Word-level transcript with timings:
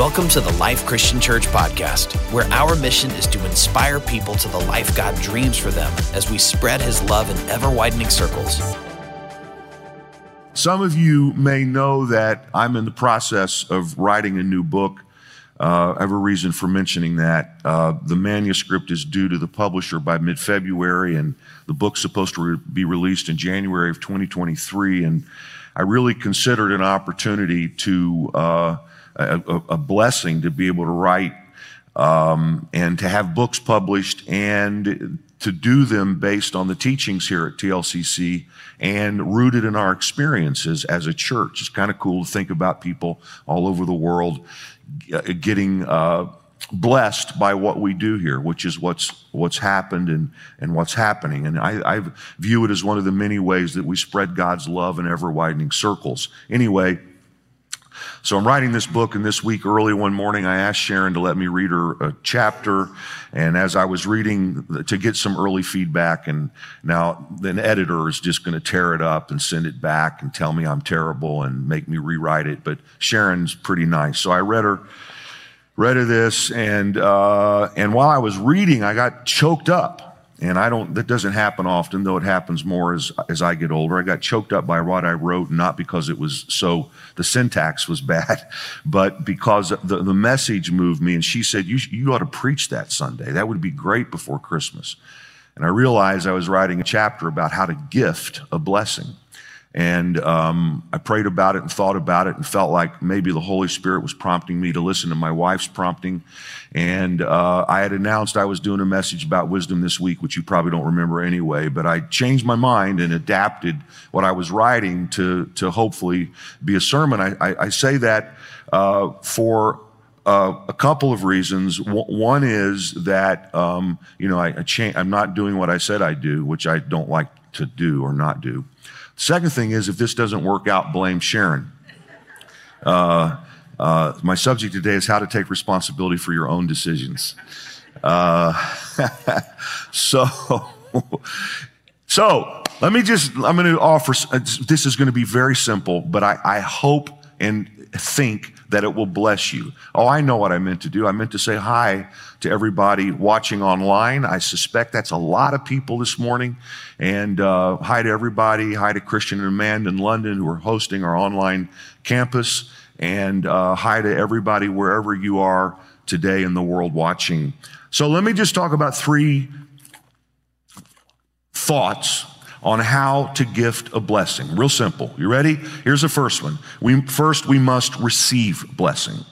Welcome 0.00 0.28
to 0.28 0.40
the 0.40 0.52
Life 0.54 0.86
Christian 0.86 1.20
Church 1.20 1.46
podcast, 1.48 2.16
where 2.32 2.46
our 2.46 2.74
mission 2.74 3.10
is 3.10 3.26
to 3.26 3.44
inspire 3.44 4.00
people 4.00 4.34
to 4.36 4.48
the 4.48 4.60
life 4.60 4.96
God 4.96 5.14
dreams 5.16 5.58
for 5.58 5.70
them 5.70 5.92
as 6.14 6.30
we 6.30 6.38
spread 6.38 6.80
his 6.80 7.02
love 7.02 7.28
in 7.28 7.50
ever 7.50 7.68
widening 7.68 8.08
circles. 8.08 8.62
Some 10.54 10.80
of 10.80 10.96
you 10.96 11.34
may 11.34 11.64
know 11.64 12.06
that 12.06 12.46
I'm 12.54 12.76
in 12.76 12.86
the 12.86 12.90
process 12.90 13.70
of 13.70 13.98
writing 13.98 14.38
a 14.38 14.42
new 14.42 14.62
book. 14.62 15.04
Uh, 15.60 15.92
I 15.94 16.00
have 16.00 16.12
a 16.12 16.16
reason 16.16 16.52
for 16.52 16.66
mentioning 16.66 17.16
that. 17.16 17.56
Uh, 17.62 17.92
the 18.02 18.16
manuscript 18.16 18.90
is 18.90 19.04
due 19.04 19.28
to 19.28 19.36
the 19.36 19.48
publisher 19.48 20.00
by 20.00 20.16
mid 20.16 20.40
February, 20.40 21.14
and 21.14 21.34
the 21.66 21.74
book's 21.74 22.00
supposed 22.00 22.36
to 22.36 22.52
re- 22.52 22.60
be 22.72 22.86
released 22.86 23.28
in 23.28 23.36
January 23.36 23.90
of 23.90 24.00
2023. 24.00 25.04
And 25.04 25.26
I 25.76 25.82
really 25.82 26.14
considered 26.14 26.72
an 26.72 26.80
opportunity 26.80 27.68
to. 27.68 28.30
Uh, 28.32 28.76
a, 29.16 29.62
a 29.70 29.76
blessing 29.76 30.42
to 30.42 30.50
be 30.50 30.66
able 30.66 30.84
to 30.84 30.90
write 30.90 31.34
um, 31.96 32.68
and 32.72 32.98
to 32.98 33.08
have 33.08 33.34
books 33.34 33.58
published 33.58 34.28
and 34.28 35.18
to 35.40 35.52
do 35.52 35.84
them 35.84 36.20
based 36.20 36.54
on 36.54 36.68
the 36.68 36.74
teachings 36.74 37.28
here 37.28 37.46
at 37.46 37.54
TLCC 37.54 38.46
and 38.78 39.34
rooted 39.34 39.64
in 39.64 39.74
our 39.74 39.90
experiences 39.90 40.84
as 40.84 41.06
a 41.06 41.14
church. 41.14 41.60
It's 41.60 41.68
kind 41.68 41.90
of 41.90 41.98
cool 41.98 42.24
to 42.24 42.30
think 42.30 42.50
about 42.50 42.80
people 42.80 43.20
all 43.46 43.66
over 43.66 43.84
the 43.86 43.94
world 43.94 44.46
getting 45.40 45.84
uh, 45.84 46.26
blessed 46.72 47.38
by 47.38 47.54
what 47.54 47.80
we 47.80 47.94
do 47.94 48.18
here, 48.18 48.38
which 48.38 48.64
is 48.64 48.78
what's 48.78 49.24
what's 49.32 49.58
happened 49.58 50.08
and 50.08 50.30
and 50.58 50.74
what's 50.74 50.94
happening. 50.94 51.46
And 51.46 51.58
I, 51.58 51.96
I 51.96 52.02
view 52.38 52.64
it 52.64 52.70
as 52.70 52.84
one 52.84 52.98
of 52.98 53.04
the 53.04 53.12
many 53.12 53.38
ways 53.38 53.74
that 53.74 53.84
we 53.84 53.96
spread 53.96 54.36
God's 54.36 54.68
love 54.68 54.98
in 54.98 55.06
ever 55.06 55.30
widening 55.30 55.70
circles. 55.70 56.28
Anyway. 56.48 56.98
So 58.22 58.36
I'm 58.36 58.46
writing 58.46 58.72
this 58.72 58.86
book, 58.86 59.14
and 59.14 59.24
this 59.24 59.42
week, 59.42 59.64
early 59.64 59.94
one 59.94 60.12
morning, 60.12 60.46
I 60.46 60.56
asked 60.56 60.80
Sharon 60.80 61.14
to 61.14 61.20
let 61.20 61.36
me 61.36 61.46
read 61.46 61.70
her 61.70 61.92
a 61.92 62.16
chapter. 62.22 62.88
And 63.32 63.56
as 63.56 63.76
I 63.76 63.84
was 63.84 64.06
reading, 64.06 64.84
to 64.86 64.98
get 64.98 65.16
some 65.16 65.36
early 65.38 65.62
feedback, 65.62 66.26
and 66.28 66.50
now 66.82 67.26
an 67.42 67.58
editor 67.58 68.08
is 68.08 68.20
just 68.20 68.44
going 68.44 68.54
to 68.54 68.60
tear 68.60 68.94
it 68.94 69.02
up 69.02 69.30
and 69.30 69.40
send 69.40 69.66
it 69.66 69.80
back 69.80 70.22
and 70.22 70.32
tell 70.34 70.52
me 70.52 70.66
I'm 70.66 70.82
terrible 70.82 71.42
and 71.42 71.68
make 71.68 71.88
me 71.88 71.98
rewrite 71.98 72.46
it. 72.46 72.64
But 72.64 72.78
Sharon's 72.98 73.54
pretty 73.54 73.86
nice. 73.86 74.18
So 74.18 74.30
I 74.30 74.40
read 74.40 74.64
her, 74.64 74.80
read 75.76 75.96
her 75.96 76.04
this, 76.04 76.50
and, 76.50 76.96
uh, 76.96 77.70
and 77.76 77.94
while 77.94 78.08
I 78.08 78.18
was 78.18 78.36
reading, 78.36 78.82
I 78.82 78.94
got 78.94 79.24
choked 79.26 79.68
up 79.68 80.09
and 80.40 80.58
I 80.58 80.70
don't, 80.70 80.94
that 80.94 81.06
doesn't 81.06 81.34
happen 81.34 81.66
often, 81.66 82.02
though 82.02 82.16
it 82.16 82.22
happens 82.22 82.64
more 82.64 82.94
as, 82.94 83.12
as 83.28 83.42
I 83.42 83.54
get 83.54 83.70
older. 83.70 83.98
I 83.98 84.02
got 84.02 84.22
choked 84.22 84.54
up 84.54 84.66
by 84.66 84.80
what 84.80 85.04
I 85.04 85.12
wrote, 85.12 85.50
not 85.50 85.76
because 85.76 86.08
it 86.08 86.18
was 86.18 86.46
so, 86.48 86.90
the 87.16 87.24
syntax 87.24 87.86
was 87.86 88.00
bad, 88.00 88.48
but 88.84 89.24
because 89.24 89.68
the, 89.68 90.02
the 90.02 90.14
message 90.14 90.70
moved 90.70 91.02
me. 91.02 91.14
And 91.14 91.24
she 91.24 91.42
said, 91.42 91.66
you, 91.66 91.78
you 91.90 92.12
ought 92.12 92.18
to 92.18 92.26
preach 92.26 92.70
that 92.70 92.90
Sunday. 92.90 93.30
That 93.32 93.48
would 93.48 93.60
be 93.60 93.70
great 93.70 94.10
before 94.10 94.38
Christmas. 94.38 94.96
And 95.56 95.64
I 95.64 95.68
realized 95.68 96.26
I 96.26 96.32
was 96.32 96.48
writing 96.48 96.80
a 96.80 96.84
chapter 96.84 97.28
about 97.28 97.52
how 97.52 97.66
to 97.66 97.74
gift 97.90 98.40
a 98.50 98.58
blessing. 98.58 99.08
And 99.72 100.18
um, 100.18 100.88
I 100.92 100.98
prayed 100.98 101.26
about 101.26 101.54
it 101.54 101.62
and 101.62 101.70
thought 101.70 101.94
about 101.94 102.26
it 102.26 102.34
and 102.34 102.44
felt 102.44 102.72
like 102.72 103.00
maybe 103.00 103.32
the 103.32 103.40
Holy 103.40 103.68
Spirit 103.68 104.00
was 104.00 104.12
prompting 104.12 104.60
me 104.60 104.72
to 104.72 104.80
listen 104.80 105.10
to 105.10 105.14
my 105.14 105.30
wife's 105.30 105.68
prompting. 105.68 106.24
And 106.72 107.22
uh, 107.22 107.64
I 107.68 107.80
had 107.80 107.92
announced 107.92 108.36
I 108.36 108.46
was 108.46 108.58
doing 108.58 108.80
a 108.80 108.84
message 108.84 109.24
about 109.24 109.48
wisdom 109.48 109.80
this 109.80 110.00
week, 110.00 110.22
which 110.22 110.36
you 110.36 110.42
probably 110.42 110.72
don't 110.72 110.86
remember 110.86 111.20
anyway. 111.20 111.68
But 111.68 111.86
I 111.86 112.00
changed 112.00 112.44
my 112.44 112.56
mind 112.56 112.98
and 112.98 113.12
adapted 113.12 113.76
what 114.10 114.24
I 114.24 114.32
was 114.32 114.50
writing 114.50 115.08
to 115.10 115.46
to 115.54 115.70
hopefully 115.70 116.32
be 116.64 116.74
a 116.74 116.80
sermon. 116.80 117.20
I, 117.20 117.34
I, 117.40 117.66
I 117.66 117.68
say 117.68 117.96
that 117.98 118.34
uh, 118.72 119.10
for 119.22 119.80
uh, 120.26 120.54
a 120.68 120.72
couple 120.72 121.12
of 121.12 121.24
reasons. 121.24 121.78
W- 121.78 122.04
one 122.04 122.44
is 122.44 122.92
that 123.04 123.54
um, 123.54 123.98
you 124.18 124.28
know 124.28 124.38
I, 124.38 124.48
I 124.48 124.62
cha- 124.62 124.92
I'm 124.94 125.10
not 125.10 125.34
doing 125.34 125.56
what 125.58 125.70
I 125.70 125.78
said 125.78 126.02
I 126.02 126.14
do, 126.14 126.44
which 126.44 126.66
I 126.66 126.78
don't 126.78 127.08
like 127.08 127.28
to 127.52 127.66
do 127.66 128.02
or 128.02 128.12
not 128.12 128.40
do. 128.40 128.64
Second 129.20 129.50
thing 129.50 129.72
is, 129.72 129.90
if 129.90 129.98
this 129.98 130.14
doesn't 130.14 130.42
work 130.42 130.66
out, 130.66 130.94
blame 130.94 131.20
Sharon. 131.20 131.70
Uh, 132.82 133.36
uh, 133.78 134.18
my 134.22 134.34
subject 134.34 134.72
today 134.72 134.94
is 134.94 135.06
how 135.06 135.18
to 135.18 135.26
take 135.26 135.50
responsibility 135.50 136.16
for 136.16 136.32
your 136.32 136.48
own 136.48 136.66
decisions. 136.66 137.34
Uh, 138.02 138.54
so, 139.92 140.24
so 142.06 142.62
let 142.80 142.94
me 142.94 143.02
just, 143.02 143.32
I'm 143.36 143.56
going 143.56 143.66
to 143.66 143.78
offer, 143.78 144.14
this 144.66 144.86
is 144.86 144.96
going 144.96 145.04
to 145.04 145.12
be 145.12 145.24
very 145.24 145.54
simple, 145.54 146.00
but 146.00 146.24
I, 146.24 146.38
I 146.42 146.60
hope 146.60 147.10
and 147.38 147.68
think 147.92 148.54
that 148.70 148.84
it 148.84 148.94
will 148.94 149.06
bless 149.06 149.52
you. 149.52 149.72
Oh, 149.94 150.06
I 150.06 150.20
know 150.20 150.36
what 150.36 150.52
I 150.52 150.58
meant 150.58 150.82
to 150.82 150.88
do. 150.88 151.06
I 151.06 151.12
meant 151.12 151.32
to 151.32 151.38
say 151.38 151.56
hi 151.56 152.08
to 152.40 152.50
everybody 152.50 153.10
watching 153.10 153.62
online. 153.62 154.24
I 154.24 154.38
suspect 154.38 154.92
that's 154.92 155.10
a 155.10 155.16
lot 155.16 155.54
of 155.54 155.64
people 155.64 155.98
this 155.98 156.18
morning. 156.18 156.56
And 156.98 157.40
uh, 157.40 157.76
hi 157.78 158.02
to 158.02 158.08
everybody. 158.08 158.74
Hi 158.74 158.92
to 158.92 159.00
Christian 159.00 159.40
and 159.40 159.48
Amanda 159.48 159.90
in 159.90 159.98
London 159.98 160.38
who 160.38 160.48
are 160.48 160.56
hosting 160.56 161.04
our 161.04 161.16
online 161.16 161.68
campus. 162.04 162.70
And 162.98 163.44
uh, 163.46 163.74
hi 163.74 164.00
to 164.00 164.16
everybody 164.16 164.68
wherever 164.68 165.14
you 165.14 165.40
are 165.40 165.76
today 166.06 166.42
in 166.42 166.54
the 166.54 166.62
world 166.62 166.94
watching. 166.94 167.52
So 167.90 168.08
let 168.08 168.22
me 168.22 168.32
just 168.32 168.54
talk 168.54 168.72
about 168.72 168.96
three 168.96 169.48
thoughts 171.52 172.24
on 172.62 172.78
how 172.80 173.26
to 173.34 173.44
gift 173.44 173.92
a 173.92 174.00
blessing. 174.00 174.54
Real 174.54 174.68
simple. 174.68 175.10
You 175.16 175.30
ready? 175.30 175.54
Here's 175.84 176.02
the 176.02 176.08
first 176.08 176.42
one. 176.42 176.58
We, 176.80 177.00
first, 177.02 177.46
we 177.46 177.58
must 177.58 177.96
receive 177.98 178.64
blessing. 178.76 179.24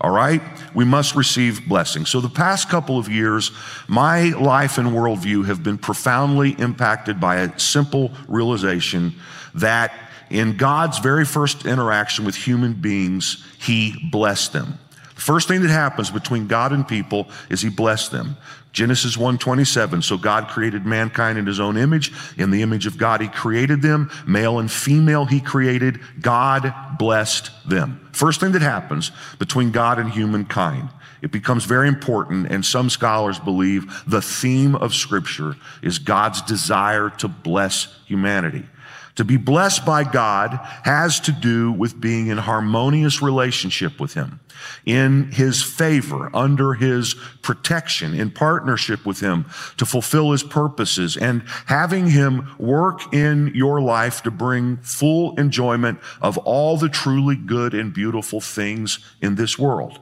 All 0.00 0.10
right? 0.10 0.42
We 0.74 0.84
must 0.84 1.16
receive 1.16 1.66
blessing. 1.66 2.04
So, 2.04 2.20
the 2.20 2.28
past 2.28 2.68
couple 2.68 2.98
of 2.98 3.08
years, 3.08 3.50
my 3.88 4.30
life 4.30 4.76
and 4.76 4.88
worldview 4.88 5.46
have 5.46 5.62
been 5.62 5.78
profoundly 5.78 6.50
impacted 6.58 7.18
by 7.18 7.36
a 7.36 7.58
simple 7.58 8.12
realization 8.28 9.14
that 9.54 9.92
in 10.28 10.56
God's 10.56 10.98
very 10.98 11.24
first 11.24 11.64
interaction 11.64 12.24
with 12.24 12.34
human 12.34 12.74
beings, 12.74 13.44
He 13.58 13.96
blessed 14.10 14.52
them. 14.52 14.78
The 15.14 15.22
first 15.22 15.48
thing 15.48 15.62
that 15.62 15.70
happens 15.70 16.10
between 16.10 16.46
God 16.46 16.72
and 16.72 16.86
people 16.86 17.28
is 17.48 17.62
He 17.62 17.70
blessed 17.70 18.10
them. 18.10 18.36
Genesis 18.76 19.16
1:27 19.16 20.02
so 20.02 20.18
God 20.18 20.48
created 20.48 20.84
mankind 20.84 21.38
in 21.38 21.46
his 21.46 21.58
own 21.58 21.78
image. 21.78 22.12
In 22.36 22.50
the 22.50 22.60
image 22.60 22.84
of 22.84 22.98
God 22.98 23.22
he 23.22 23.28
created 23.28 23.80
them. 23.80 24.10
Male 24.26 24.58
and 24.58 24.70
female 24.70 25.24
he 25.24 25.40
created. 25.40 25.98
God 26.20 26.74
blessed 26.98 27.50
them. 27.66 27.98
First 28.12 28.38
thing 28.38 28.52
that 28.52 28.60
happens 28.60 29.12
between 29.38 29.70
God 29.70 29.98
and 29.98 30.10
humankind 30.10 30.90
it 31.22 31.32
becomes 31.32 31.64
very 31.64 31.88
important 31.88 32.48
and 32.50 32.66
some 32.66 32.90
scholars 32.90 33.38
believe 33.38 34.04
the 34.06 34.20
theme 34.20 34.74
of 34.74 34.94
scripture 34.94 35.56
is 35.80 35.98
God's 35.98 36.42
desire 36.42 37.08
to 37.16 37.28
bless 37.28 37.88
humanity 38.04 38.66
to 39.16 39.24
be 39.24 39.36
blessed 39.36 39.84
by 39.84 40.04
God 40.04 40.60
has 40.84 41.18
to 41.20 41.32
do 41.32 41.72
with 41.72 42.00
being 42.00 42.28
in 42.28 42.38
harmonious 42.38 43.20
relationship 43.20 43.98
with 43.98 44.14
Him, 44.14 44.40
in 44.84 45.32
His 45.32 45.62
favor, 45.62 46.30
under 46.34 46.74
His 46.74 47.14
protection, 47.42 48.14
in 48.14 48.30
partnership 48.30 49.04
with 49.04 49.20
Him 49.20 49.46
to 49.78 49.86
fulfill 49.86 50.32
His 50.32 50.42
purposes, 50.42 51.16
and 51.16 51.42
having 51.66 52.10
Him 52.10 52.54
work 52.58 53.12
in 53.12 53.52
your 53.54 53.80
life 53.80 54.22
to 54.22 54.30
bring 54.30 54.76
full 54.78 55.34
enjoyment 55.38 55.98
of 56.20 56.38
all 56.38 56.76
the 56.76 56.88
truly 56.88 57.36
good 57.36 57.74
and 57.74 57.92
beautiful 57.92 58.40
things 58.40 58.98
in 59.20 59.34
this 59.34 59.58
world. 59.58 59.98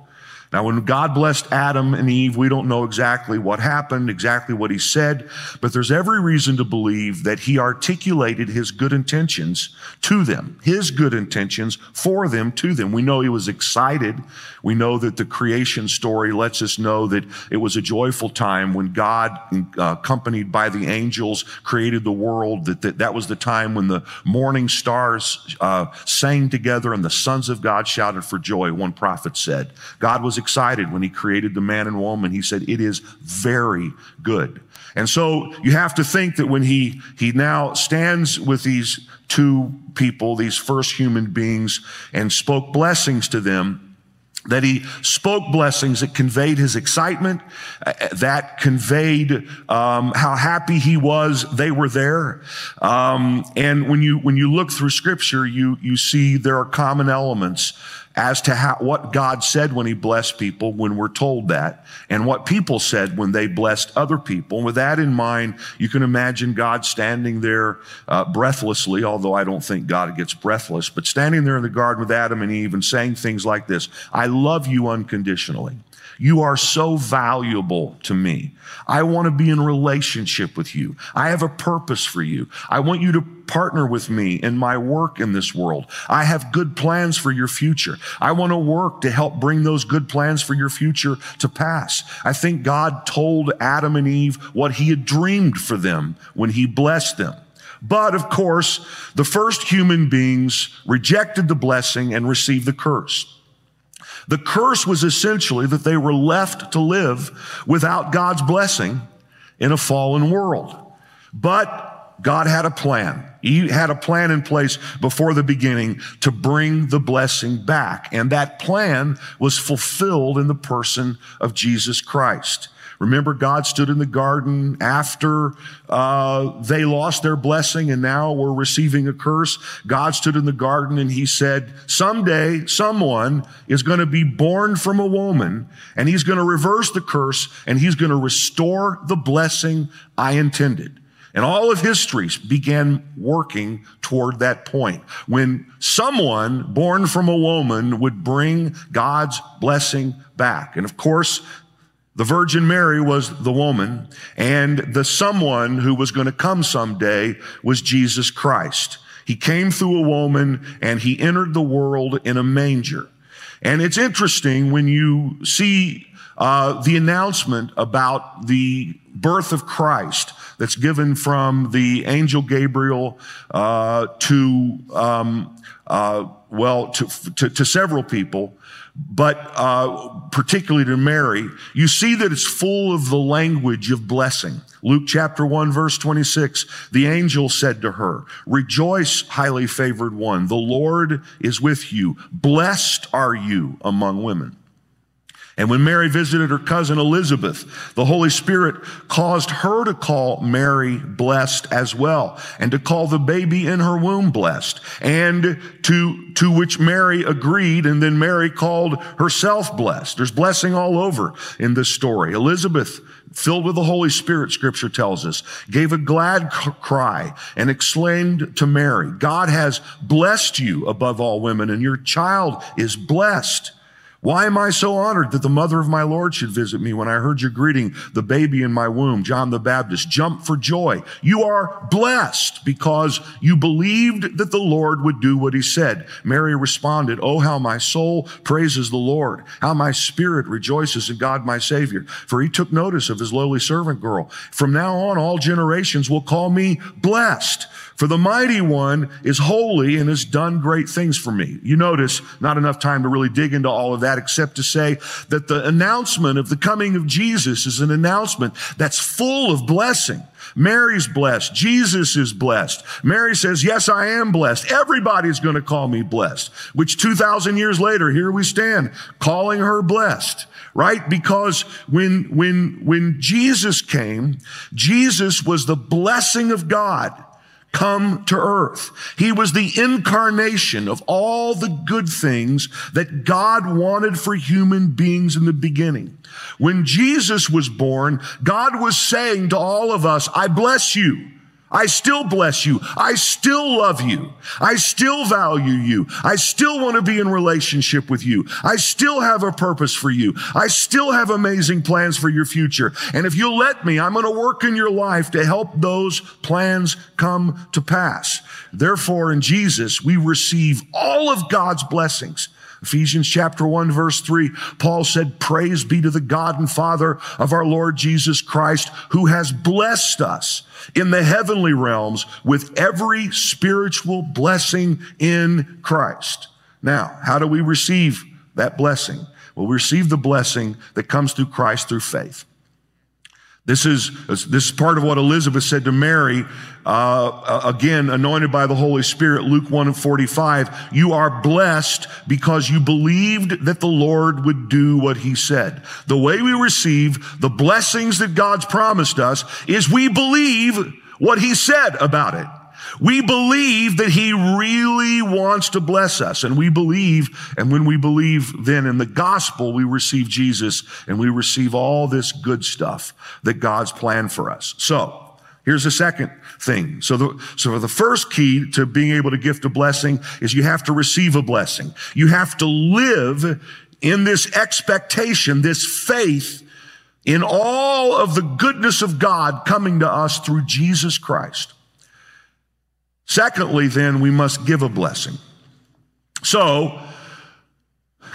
Now, 0.54 0.62
when 0.62 0.84
God 0.84 1.14
blessed 1.14 1.50
Adam 1.50 1.94
and 1.94 2.08
Eve, 2.08 2.36
we 2.36 2.48
don't 2.48 2.68
know 2.68 2.84
exactly 2.84 3.38
what 3.38 3.58
happened, 3.58 4.08
exactly 4.08 4.54
what 4.54 4.70
he 4.70 4.78
said, 4.78 5.28
but 5.60 5.72
there's 5.72 5.90
every 5.90 6.20
reason 6.20 6.56
to 6.58 6.64
believe 6.64 7.24
that 7.24 7.40
he 7.40 7.58
articulated 7.58 8.50
his 8.50 8.70
good 8.70 8.92
intentions 8.92 9.74
to 10.02 10.22
them, 10.22 10.60
his 10.62 10.92
good 10.92 11.12
intentions 11.12 11.74
for 11.92 12.28
them 12.28 12.52
to 12.52 12.72
them. 12.72 12.92
We 12.92 13.02
know 13.02 13.20
he 13.20 13.28
was 13.28 13.48
excited. 13.48 14.22
We 14.62 14.76
know 14.76 14.96
that 14.98 15.16
the 15.16 15.24
creation 15.24 15.88
story 15.88 16.30
lets 16.30 16.62
us 16.62 16.78
know 16.78 17.08
that 17.08 17.24
it 17.50 17.56
was 17.56 17.76
a 17.76 17.82
joyful 17.82 18.28
time 18.28 18.74
when 18.74 18.92
God, 18.92 19.36
uh, 19.76 19.96
accompanied 19.98 20.52
by 20.52 20.68
the 20.68 20.86
angels, 20.86 21.42
created 21.64 22.04
the 22.04 22.12
world, 22.12 22.66
that, 22.66 22.80
that 22.82 22.98
that 22.98 23.12
was 23.12 23.26
the 23.26 23.34
time 23.34 23.74
when 23.74 23.88
the 23.88 24.04
morning 24.24 24.68
stars 24.68 25.56
uh, 25.60 25.86
sang 26.04 26.48
together 26.48 26.94
and 26.94 27.04
the 27.04 27.10
sons 27.10 27.48
of 27.48 27.60
God 27.60 27.88
shouted 27.88 28.22
for 28.24 28.38
joy, 28.38 28.72
one 28.72 28.92
prophet 28.92 29.36
said. 29.36 29.72
God 29.98 30.22
was 30.22 30.38
excited 30.44 30.92
when 30.92 31.02
he 31.02 31.08
created 31.08 31.54
the 31.54 31.60
man 31.60 31.86
and 31.86 31.98
woman. 31.98 32.30
He 32.30 32.42
said, 32.42 32.68
it 32.68 32.80
is 32.80 33.00
very 33.22 33.90
good. 34.22 34.60
And 34.94 35.08
so 35.08 35.52
you 35.62 35.72
have 35.72 35.94
to 35.94 36.04
think 36.04 36.36
that 36.36 36.46
when 36.46 36.62
he, 36.62 37.00
he 37.18 37.32
now 37.32 37.74
stands 37.74 38.38
with 38.38 38.62
these 38.62 39.08
two 39.28 39.72
people, 39.94 40.36
these 40.36 40.56
first 40.56 40.94
human 41.00 41.32
beings, 41.32 41.80
and 42.12 42.32
spoke 42.32 42.72
blessings 42.72 43.28
to 43.28 43.40
them, 43.40 43.96
that 44.46 44.62
he 44.62 44.84
spoke 45.00 45.50
blessings 45.50 46.00
that 46.00 46.14
conveyed 46.14 46.58
his 46.58 46.76
excitement, 46.76 47.40
uh, 47.86 47.92
that 48.12 48.60
conveyed 48.60 49.48
um, 49.68 50.12
how 50.14 50.36
happy 50.36 50.78
he 50.78 50.96
was 50.96 51.46
they 51.56 51.70
were 51.70 51.88
there. 51.88 52.42
Um, 52.82 53.44
and 53.56 53.88
when 53.88 54.02
you 54.02 54.18
when 54.18 54.36
you 54.36 54.52
look 54.52 54.70
through 54.70 54.90
Scripture, 54.90 55.46
you 55.46 55.78
you 55.80 55.96
see 55.96 56.36
there 56.36 56.58
are 56.58 56.66
common 56.66 57.08
elements 57.08 57.72
as 58.16 58.40
to 58.42 58.54
how, 58.54 58.76
what 58.80 59.12
God 59.12 59.42
said 59.42 59.72
when 59.72 59.86
he 59.86 59.92
blessed 59.92 60.38
people 60.38 60.72
when 60.72 60.96
we're 60.96 61.08
told 61.08 61.48
that 61.48 61.84
and 62.08 62.26
what 62.26 62.46
people 62.46 62.78
said 62.78 63.16
when 63.16 63.32
they 63.32 63.46
blessed 63.46 63.92
other 63.96 64.18
people. 64.18 64.58
And 64.58 64.66
with 64.66 64.76
that 64.76 64.98
in 64.98 65.12
mind, 65.12 65.56
you 65.78 65.88
can 65.88 66.02
imagine 66.02 66.54
God 66.54 66.84
standing 66.84 67.40
there 67.40 67.78
uh, 68.06 68.24
breathlessly, 68.24 69.02
although 69.02 69.34
I 69.34 69.42
don't 69.42 69.64
think 69.64 69.86
God 69.86 70.16
gets 70.16 70.32
breathless, 70.32 70.88
but 70.88 71.06
standing 71.06 71.44
there 71.44 71.56
in 71.56 71.62
the 71.62 71.68
garden 71.68 72.00
with 72.00 72.12
Adam 72.12 72.40
and 72.42 72.52
Eve 72.52 72.72
and 72.72 72.84
saying 72.84 73.16
things 73.16 73.44
like 73.44 73.66
this, 73.66 73.88
I 74.12 74.26
love 74.26 74.66
you 74.66 74.88
unconditionally. 74.88 75.76
You 76.18 76.42
are 76.42 76.56
so 76.56 76.96
valuable 76.96 77.96
to 78.04 78.14
me. 78.14 78.52
I 78.86 79.02
want 79.02 79.26
to 79.26 79.30
be 79.30 79.50
in 79.50 79.60
relationship 79.60 80.56
with 80.56 80.74
you. 80.74 80.96
I 81.14 81.30
have 81.30 81.42
a 81.42 81.48
purpose 81.48 82.04
for 82.04 82.22
you. 82.22 82.48
I 82.68 82.80
want 82.80 83.00
you 83.00 83.12
to 83.12 83.24
partner 83.46 83.86
with 83.86 84.10
me 84.10 84.34
in 84.34 84.56
my 84.56 84.76
work 84.76 85.20
in 85.20 85.32
this 85.32 85.54
world. 85.54 85.86
I 86.08 86.24
have 86.24 86.52
good 86.52 86.76
plans 86.76 87.16
for 87.16 87.30
your 87.30 87.48
future. 87.48 87.96
I 88.20 88.32
want 88.32 88.52
to 88.52 88.56
work 88.56 89.00
to 89.02 89.10
help 89.10 89.40
bring 89.40 89.62
those 89.62 89.84
good 89.84 90.08
plans 90.08 90.42
for 90.42 90.54
your 90.54 90.70
future 90.70 91.16
to 91.38 91.48
pass. 91.48 92.02
I 92.24 92.32
think 92.32 92.62
God 92.62 93.06
told 93.06 93.52
Adam 93.60 93.96
and 93.96 94.08
Eve 94.08 94.36
what 94.54 94.72
he 94.74 94.90
had 94.90 95.04
dreamed 95.04 95.58
for 95.58 95.76
them 95.76 96.16
when 96.34 96.50
he 96.50 96.66
blessed 96.66 97.18
them. 97.18 97.34
But 97.80 98.14
of 98.14 98.30
course, 98.30 98.84
the 99.14 99.24
first 99.24 99.64
human 99.64 100.08
beings 100.08 100.70
rejected 100.86 101.48
the 101.48 101.54
blessing 101.54 102.14
and 102.14 102.28
received 102.28 102.64
the 102.64 102.72
curse. 102.72 103.38
The 104.26 104.38
curse 104.38 104.86
was 104.86 105.04
essentially 105.04 105.66
that 105.66 105.84
they 105.84 105.98
were 105.98 106.14
left 106.14 106.72
to 106.72 106.80
live 106.80 107.62
without 107.66 108.10
God's 108.10 108.40
blessing 108.40 109.02
in 109.58 109.70
a 109.70 109.76
fallen 109.76 110.30
world. 110.30 110.74
But 111.32 111.93
God 112.24 112.46
had 112.46 112.64
a 112.64 112.70
plan. 112.70 113.24
He 113.42 113.68
had 113.68 113.90
a 113.90 113.94
plan 113.94 114.30
in 114.30 114.42
place 114.42 114.78
before 115.00 115.34
the 115.34 115.42
beginning 115.42 116.00
to 116.20 116.32
bring 116.32 116.88
the 116.88 116.98
blessing 116.98 117.64
back. 117.64 118.08
And 118.12 118.30
that 118.30 118.58
plan 118.58 119.18
was 119.38 119.58
fulfilled 119.58 120.38
in 120.38 120.48
the 120.48 120.54
person 120.54 121.18
of 121.40 121.54
Jesus 121.54 122.00
Christ. 122.00 122.68
Remember, 122.98 123.34
God 123.34 123.66
stood 123.66 123.90
in 123.90 123.98
the 123.98 124.06
garden 124.06 124.78
after 124.80 125.52
uh, 125.90 126.58
they 126.62 126.86
lost 126.86 127.22
their 127.22 127.36
blessing 127.36 127.90
and 127.90 128.00
now 128.00 128.32
were 128.32 128.54
receiving 128.54 129.06
a 129.06 129.12
curse. 129.12 129.58
God 129.86 130.14
stood 130.14 130.36
in 130.36 130.46
the 130.46 130.52
garden 130.52 130.96
and 130.96 131.12
he 131.12 131.26
said, 131.26 131.74
Someday 131.86 132.64
someone 132.66 133.46
is 133.68 133.82
going 133.82 133.98
to 133.98 134.06
be 134.06 134.24
born 134.24 134.76
from 134.76 135.00
a 135.00 135.06
woman 135.06 135.68
and 135.96 136.08
he's 136.08 136.22
going 136.22 136.38
to 136.38 136.44
reverse 136.44 136.92
the 136.92 137.02
curse 137.02 137.48
and 137.66 137.78
he's 137.78 137.96
going 137.96 138.10
to 138.10 138.16
restore 138.16 139.00
the 139.06 139.16
blessing 139.16 139.88
I 140.16 140.32
intended. 140.32 141.00
And 141.34 141.44
all 141.44 141.72
of 141.72 141.80
history 141.80 142.30
began 142.46 143.12
working 143.16 143.84
toward 144.02 144.38
that 144.38 144.64
point 144.64 145.02
when 145.26 145.66
someone 145.80 146.72
born 146.72 147.06
from 147.06 147.28
a 147.28 147.36
woman 147.36 147.98
would 147.98 148.22
bring 148.22 148.76
God's 148.92 149.40
blessing 149.60 150.14
back. 150.36 150.76
And 150.76 150.84
of 150.84 150.96
course, 150.96 151.40
the 152.16 152.24
Virgin 152.24 152.68
Mary 152.68 153.00
was 153.00 153.42
the 153.42 153.50
woman, 153.50 154.06
and 154.36 154.78
the 154.78 155.04
someone 155.04 155.78
who 155.78 155.96
was 155.96 156.12
going 156.12 156.26
to 156.26 156.32
come 156.32 156.62
someday 156.62 157.36
was 157.64 157.82
Jesus 157.82 158.30
Christ. 158.30 158.98
He 159.24 159.34
came 159.34 159.72
through 159.72 159.98
a 159.98 160.08
woman 160.08 160.64
and 160.80 161.00
he 161.00 161.18
entered 161.18 161.54
the 161.54 161.62
world 161.62 162.20
in 162.24 162.36
a 162.36 162.44
manger. 162.44 163.08
And 163.62 163.80
it's 163.80 163.98
interesting 163.98 164.70
when 164.70 164.86
you 164.86 165.38
see 165.44 166.06
uh, 166.38 166.82
the 166.82 166.96
announcement 166.96 167.70
about 167.76 168.46
the 168.46 168.98
birth 169.14 169.52
of 169.52 169.66
Christ 169.66 170.32
that's 170.58 170.76
given 170.76 171.14
from 171.14 171.70
the 171.70 172.04
angel 172.06 172.42
Gabriel 172.42 173.18
uh, 173.50 174.08
to, 174.20 174.78
um, 174.92 175.56
uh, 175.86 176.26
well, 176.50 176.88
to, 176.88 177.34
to, 177.34 177.48
to 177.50 177.64
several 177.64 178.02
people 178.02 178.54
but 178.96 179.50
uh, 179.56 180.20
particularly 180.30 180.84
to 180.84 180.96
Mary, 180.96 181.48
you 181.72 181.88
see 181.88 182.14
that 182.14 182.30
it's 182.30 182.46
full 182.46 182.94
of 182.94 183.10
the 183.10 183.18
language 183.18 183.90
of 183.90 184.06
blessing. 184.06 184.60
Luke 184.82 185.04
chapter 185.06 185.44
1 185.44 185.72
verse 185.72 185.98
26, 185.98 186.90
the 186.92 187.06
angel 187.06 187.48
said 187.48 187.82
to 187.82 187.92
her, 187.92 188.24
rejoice, 188.46 189.22
highly 189.22 189.66
favored 189.66 190.14
one. 190.14 190.46
The 190.46 190.54
Lord 190.54 191.22
is 191.40 191.60
with 191.60 191.92
you. 191.92 192.16
Blessed 192.30 193.08
are 193.12 193.34
you 193.34 193.78
among 193.80 194.22
women. 194.22 194.56
And 195.56 195.70
when 195.70 195.84
Mary 195.84 196.08
visited 196.08 196.50
her 196.50 196.58
cousin 196.58 196.98
Elizabeth, 196.98 197.94
the 197.94 198.06
Holy 198.06 198.30
Spirit 198.30 198.82
caused 199.06 199.50
her 199.50 199.84
to 199.84 199.94
call 199.94 200.40
Mary 200.40 200.98
blessed 200.98 201.72
as 201.72 201.94
well, 201.94 202.40
and 202.58 202.72
to 202.72 202.78
call 202.80 203.06
the 203.06 203.20
baby 203.20 203.66
in 203.66 203.78
her 203.78 203.96
womb 203.96 204.32
blessed, 204.32 204.80
and 205.00 205.60
to, 205.82 206.32
to 206.34 206.50
which 206.50 206.80
Mary 206.80 207.22
agreed, 207.22 207.86
and 207.86 208.02
then 208.02 208.18
Mary 208.18 208.50
called 208.50 209.00
herself 209.18 209.76
blessed. 209.76 210.16
There's 210.16 210.32
blessing 210.32 210.74
all 210.74 210.98
over 210.98 211.34
in 211.60 211.74
this 211.74 211.88
story. 211.88 212.32
Elizabeth, 212.32 213.00
filled 213.32 213.64
with 213.64 213.76
the 213.76 213.84
Holy 213.84 214.10
Spirit, 214.10 214.50
scripture 214.50 214.88
tells 214.88 215.24
us, 215.24 215.44
gave 215.70 215.92
a 215.92 215.98
glad 215.98 216.50
cry 216.50 217.32
and 217.56 217.70
exclaimed 217.70 218.56
to 218.56 218.66
Mary, 218.66 219.12
God 219.12 219.48
has 219.48 219.80
blessed 220.02 220.58
you 220.58 220.86
above 220.86 221.20
all 221.20 221.40
women, 221.40 221.70
and 221.70 221.80
your 221.80 221.96
child 221.96 222.60
is 222.76 222.96
blessed. 222.96 223.70
Why 224.24 224.46
am 224.46 224.56
I 224.56 224.70
so 224.70 224.96
honored 224.96 225.32
that 225.32 225.42
the 225.42 225.50
mother 225.50 225.78
of 225.78 225.86
my 225.90 226.02
Lord 226.02 226.34
should 226.34 226.48
visit 226.48 226.80
me 226.80 226.94
when 226.94 227.08
I 227.08 227.18
heard 227.18 227.42
your 227.42 227.50
greeting, 227.50 227.94
the 228.14 228.22
baby 228.22 228.62
in 228.62 228.72
my 228.72 228.88
womb, 228.88 229.22
John 229.22 229.50
the 229.50 229.60
Baptist, 229.60 230.08
jump 230.08 230.46
for 230.46 230.56
joy. 230.56 231.02
You 231.20 231.42
are 231.42 231.86
blessed 231.90 232.64
because 232.64 233.20
you 233.42 233.54
believed 233.54 234.38
that 234.38 234.50
the 234.50 234.56
Lord 234.56 235.02
would 235.02 235.20
do 235.20 235.36
what 235.36 235.52
he 235.52 235.60
said. 235.60 236.08
Mary 236.24 236.56
responded, 236.56 237.18
Oh, 237.20 237.40
how 237.40 237.58
my 237.58 237.76
soul 237.76 238.22
praises 238.44 238.88
the 238.88 238.96
Lord, 238.96 239.44
how 239.60 239.74
my 239.74 239.92
spirit 239.92 240.46
rejoices 240.46 241.10
in 241.10 241.18
God 241.18 241.44
my 241.44 241.58
Savior, 241.58 242.04
for 242.04 242.40
he 242.40 242.48
took 242.48 242.72
notice 242.72 243.10
of 243.10 243.18
his 243.18 243.30
lowly 243.30 243.60
servant 243.60 244.00
girl. 244.00 244.30
From 244.50 244.72
now 244.72 244.96
on, 244.96 245.18
all 245.18 245.36
generations 245.36 246.08
will 246.08 246.22
call 246.22 246.48
me 246.48 246.80
blessed. 246.96 247.66
For 247.96 248.08
the 248.08 248.18
mighty 248.18 248.60
one 248.60 249.08
is 249.22 249.38
holy 249.38 249.96
and 249.96 250.08
has 250.08 250.24
done 250.24 250.60
great 250.60 250.88
things 250.88 251.16
for 251.16 251.30
me. 251.30 251.58
You 251.62 251.76
notice 251.76 252.20
not 252.40 252.58
enough 252.58 252.80
time 252.80 253.04
to 253.04 253.08
really 253.08 253.28
dig 253.28 253.54
into 253.54 253.68
all 253.68 253.94
of 253.94 254.00
that 254.00 254.18
except 254.18 254.56
to 254.56 254.62
say 254.62 254.98
that 255.28 255.46
the 255.46 255.66
announcement 255.66 256.38
of 256.38 256.48
the 256.48 256.56
coming 256.56 256.96
of 256.96 257.06
Jesus 257.06 257.66
is 257.66 257.80
an 257.80 257.92
announcement 257.92 258.54
that's 258.76 258.98
full 258.98 259.52
of 259.52 259.66
blessing. 259.66 260.22
Mary's 260.56 261.06
blessed. 261.06 261.54
Jesus 261.54 262.16
is 262.16 262.32
blessed. 262.32 262.84
Mary 263.02 263.34
says, 263.34 263.64
yes, 263.64 263.88
I 263.88 264.06
am 264.06 264.32
blessed. 264.32 264.70
Everybody's 264.70 265.40
going 265.40 265.54
to 265.54 265.62
call 265.62 265.88
me 265.88 266.02
blessed, 266.02 266.52
which 266.74 266.96
2000 266.96 267.56
years 267.56 267.80
later, 267.80 268.10
here 268.10 268.30
we 268.30 268.44
stand 268.44 268.90
calling 269.18 269.60
her 269.60 269.82
blessed 269.82 270.46
right? 270.76 271.08
Because 271.08 271.62
when, 271.88 272.24
when, 272.34 272.80
when 272.84 273.20
Jesus 273.20 273.80
came, 273.80 274.38
Jesus 274.72 275.44
was 275.44 275.66
the 275.66 275.76
blessing 275.76 276.50
of 276.50 276.66
God 276.66 277.12
come 277.74 278.24
to 278.24 278.36
earth. 278.36 278.90
He 279.18 279.32
was 279.32 279.52
the 279.52 279.72
incarnation 279.76 280.88
of 280.88 281.02
all 281.06 281.54
the 281.54 281.68
good 281.68 282.08
things 282.08 282.68
that 282.94 283.24
God 283.24 283.76
wanted 283.76 284.18
for 284.18 284.34
human 284.34 284.92
beings 284.92 285.36
in 285.36 285.44
the 285.44 285.52
beginning. 285.52 286.16
When 286.56 286.86
Jesus 286.86 287.50
was 287.50 287.68
born, 287.68 288.22
God 288.42 288.80
was 288.80 288.96
saying 288.96 289.50
to 289.50 289.58
all 289.58 289.92
of 289.92 290.06
us, 290.06 290.28
I 290.34 290.48
bless 290.48 290.96
you. 290.96 291.32
I 291.74 291.86
still 291.86 292.22
bless 292.22 292.64
you. 292.64 292.80
I 292.96 293.16
still 293.16 293.78
love 293.78 294.00
you. 294.00 294.32
I 294.60 294.76
still 294.76 295.24
value 295.26 295.72
you. 295.72 296.06
I 296.22 296.36
still 296.36 296.80
want 296.80 296.94
to 296.94 297.02
be 297.02 297.18
in 297.18 297.28
relationship 297.28 298.08
with 298.08 298.24
you. 298.24 298.46
I 298.62 298.76
still 298.76 299.20
have 299.20 299.42
a 299.42 299.50
purpose 299.50 299.92
for 299.92 300.10
you. 300.10 300.34
I 300.54 300.68
still 300.68 301.10
have 301.10 301.30
amazing 301.30 301.82
plans 301.82 302.16
for 302.16 302.28
your 302.28 302.44
future. 302.44 302.92
And 303.12 303.26
if 303.26 303.34
you'll 303.34 303.58
let 303.58 303.84
me, 303.84 303.98
I'm 303.98 304.12
going 304.12 304.24
to 304.24 304.30
work 304.30 304.62
in 304.62 304.76
your 304.76 304.90
life 304.90 305.32
to 305.32 305.44
help 305.44 305.70
those 305.74 306.20
plans 306.20 306.96
come 307.16 307.66
to 307.72 307.82
pass. 307.82 308.40
Therefore, 308.72 309.32
in 309.32 309.40
Jesus, 309.40 310.00
we 310.00 310.16
receive 310.16 310.82
all 310.94 311.28
of 311.28 311.48
God's 311.48 311.82
blessings. 311.82 312.48
Ephesians 312.84 313.26
chapter 313.26 313.66
1 313.66 313.90
verse 313.90 314.20
3, 314.20 314.50
Paul 314.78 315.04
said, 315.04 315.40
praise 315.40 315.84
be 315.84 316.02
to 316.02 316.10
the 316.10 316.20
God 316.20 316.58
and 316.58 316.70
Father 316.70 317.18
of 317.38 317.52
our 317.52 317.64
Lord 317.64 317.96
Jesus 317.96 318.42
Christ, 318.42 318.88
who 319.10 319.26
has 319.26 319.52
blessed 319.52 320.20
us 320.20 320.62
in 320.94 321.10
the 321.10 321.24
heavenly 321.24 321.72
realms 321.72 322.26
with 322.44 322.78
every 322.78 323.30
spiritual 323.30 324.20
blessing 324.20 325.00
in 325.18 325.78
Christ. 325.80 326.48
Now, 326.82 327.18
how 327.24 327.38
do 327.38 327.46
we 327.46 327.62
receive 327.62 328.22
that 328.54 328.76
blessing? 328.76 329.26
Well, 329.54 329.66
we 329.66 329.74
receive 329.74 330.10
the 330.10 330.18
blessing 330.18 330.76
that 330.92 331.08
comes 331.08 331.32
through 331.32 331.46
Christ 331.46 331.88
through 331.88 332.00
faith. 332.00 332.44
This 333.66 333.86
is, 333.86 334.10
this 334.26 334.66
is 334.66 334.72
part 334.72 334.98
of 334.98 335.04
what 335.04 335.16
Elizabeth 335.16 335.64
said 335.64 335.84
to 335.84 335.92
Mary, 335.92 336.44
uh, 336.84 337.62
again, 337.64 338.10
anointed 338.10 338.52
by 338.52 338.66
the 338.66 338.74
Holy 338.74 339.02
Spirit, 339.02 339.44
Luke 339.44 339.70
1 339.70 339.86
and 339.86 339.96
45. 339.96 340.90
You 340.92 341.14
are 341.14 341.40
blessed 341.40 342.06
because 342.28 342.68
you 342.68 342.78
believed 342.78 343.64
that 343.64 343.80
the 343.80 343.86
Lord 343.86 344.44
would 344.44 344.68
do 344.68 344.98
what 344.98 345.16
he 345.16 345.34
said. 345.34 345.82
The 346.06 346.18
way 346.18 346.42
we 346.42 346.52
receive 346.52 347.40
the 347.40 347.48
blessings 347.48 348.18
that 348.18 348.34
God's 348.34 348.66
promised 348.66 349.18
us 349.18 349.44
is 349.66 349.90
we 349.90 350.08
believe 350.08 350.76
what 351.18 351.38
he 351.38 351.54
said 351.54 351.96
about 352.02 352.34
it. 352.34 352.46
We 353.00 353.22
believe 353.22 353.96
that 353.98 354.10
he 354.10 354.32
really 354.32 355.22
wants 355.22 355.70
to 355.70 355.80
bless 355.80 356.20
us. 356.20 356.44
And 356.44 356.56
we 356.56 356.68
believe, 356.68 357.54
and 357.56 357.70
when 357.72 357.84
we 357.84 357.96
believe 357.96 358.52
then 358.64 358.86
in 358.86 358.98
the 358.98 359.06
gospel, 359.06 359.72
we 359.72 359.84
receive 359.84 360.28
Jesus 360.28 360.84
and 361.06 361.18
we 361.18 361.28
receive 361.28 361.74
all 361.74 362.08
this 362.08 362.32
good 362.32 362.64
stuff 362.64 363.12
that 363.42 363.54
God's 363.54 363.92
planned 363.92 364.32
for 364.32 364.50
us. 364.50 364.74
So, 364.78 365.20
Here's 365.64 365.84
the 365.84 365.90
second 365.90 366.30
thing. 366.60 367.00
So 367.00 367.16
the, 367.16 367.42
so 367.56 367.78
the 367.78 367.88
first 367.88 368.30
key 368.30 368.70
to 368.72 368.84
being 368.84 369.12
able 369.12 369.30
to 369.30 369.38
gift 369.38 369.64
a 369.64 369.70
blessing 369.70 370.20
is 370.42 370.52
you 370.52 370.62
have 370.62 370.84
to 370.84 370.92
receive 370.92 371.36
a 371.36 371.42
blessing. 371.42 371.94
You 372.12 372.26
have 372.28 372.58
to 372.58 372.66
live 372.66 373.62
in 374.02 374.24
this 374.24 374.54
expectation, 374.54 375.62
this 375.62 375.86
faith 375.86 376.62
in 377.24 377.42
all 377.42 378.14
of 378.14 378.34
the 378.34 378.42
goodness 378.42 379.00
of 379.00 379.18
God 379.18 379.64
coming 379.64 380.00
to 380.00 380.10
us 380.10 380.38
through 380.38 380.66
Jesus 380.66 381.16
Christ. 381.16 381.73
Secondly, 383.26 383.88
then, 383.88 384.20
we 384.20 384.30
must 384.30 384.66
give 384.66 384.82
a 384.82 384.88
blessing. 384.88 385.34
So, 386.42 387.00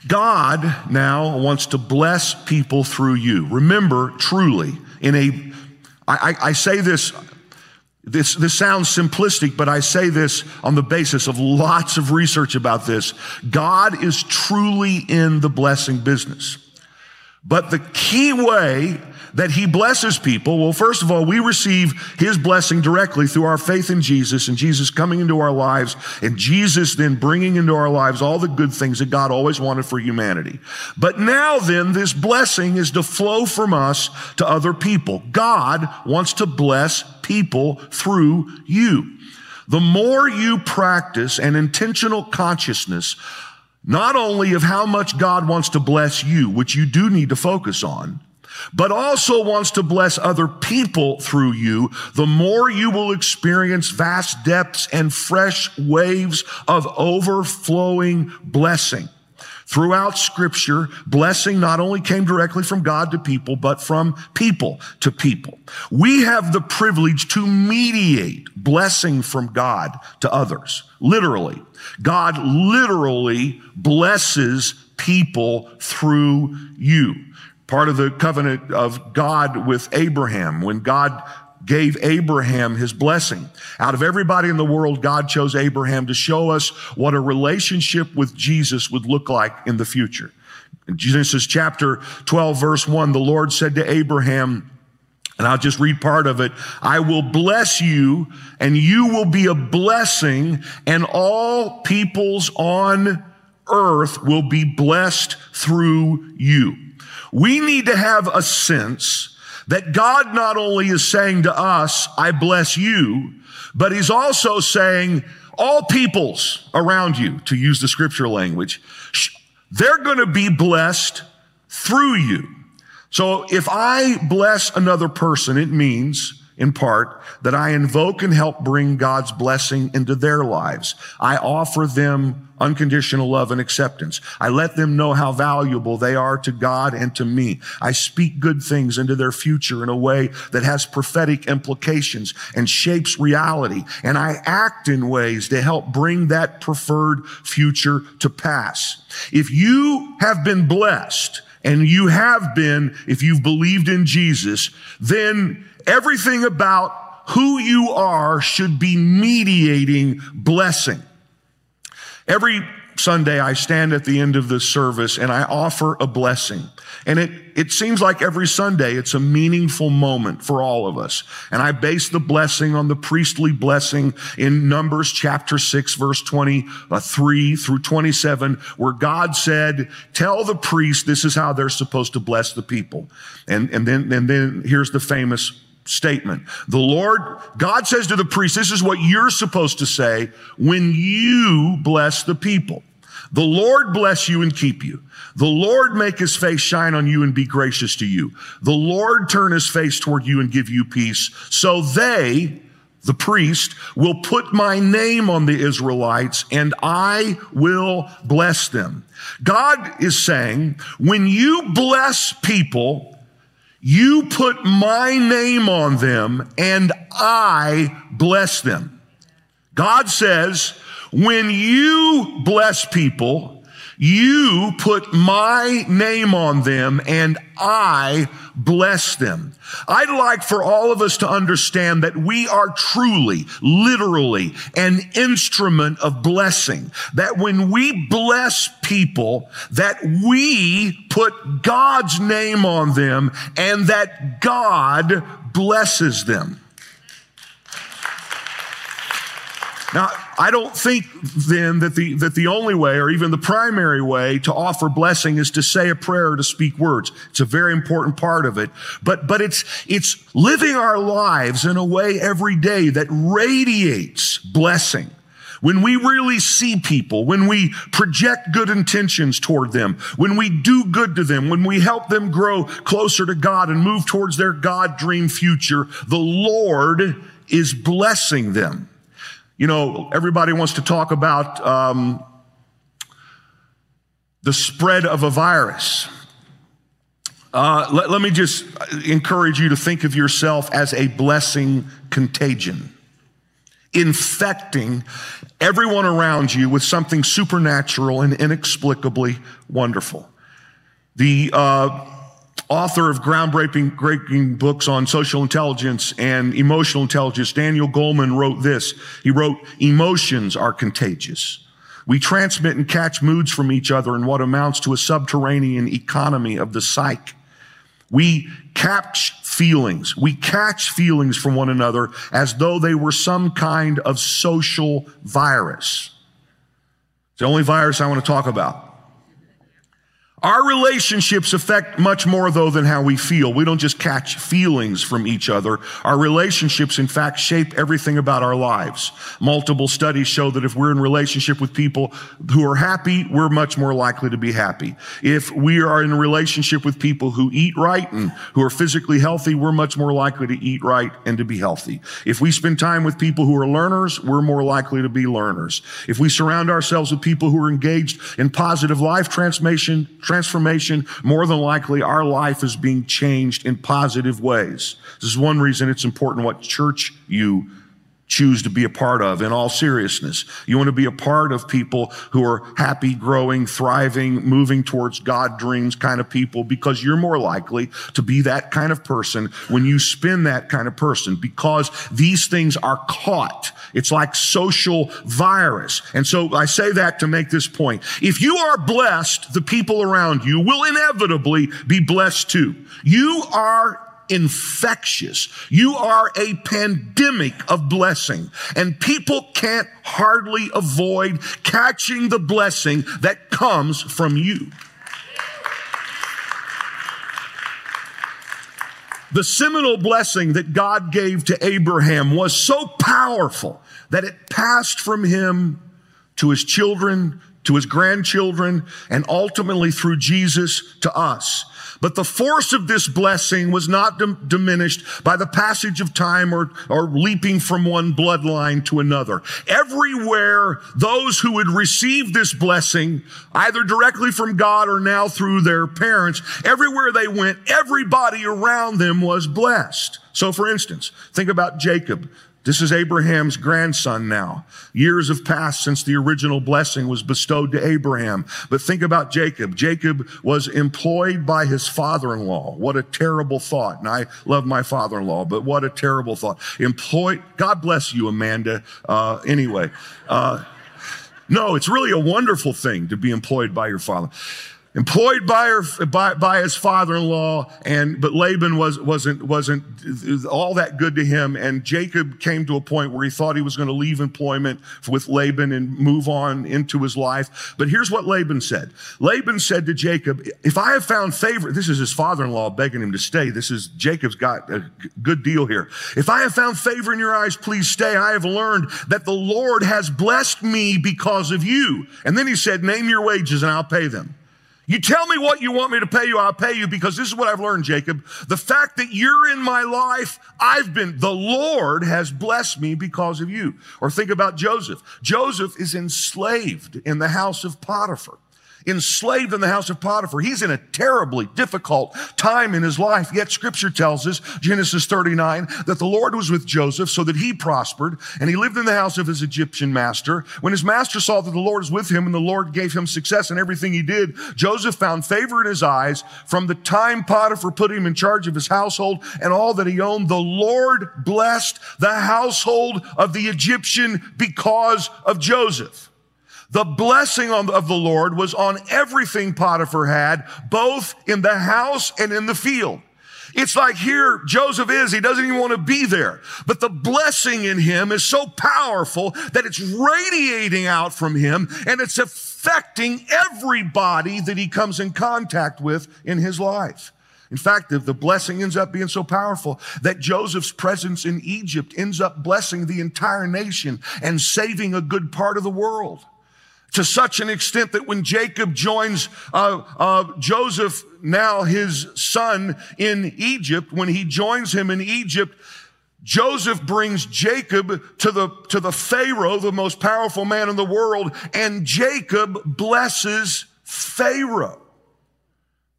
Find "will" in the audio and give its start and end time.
52.92-53.12, 97.00-97.24, 99.08-99.26, 104.22-104.48, 203.96-204.22, 207.54-208.10, 390.60-390.84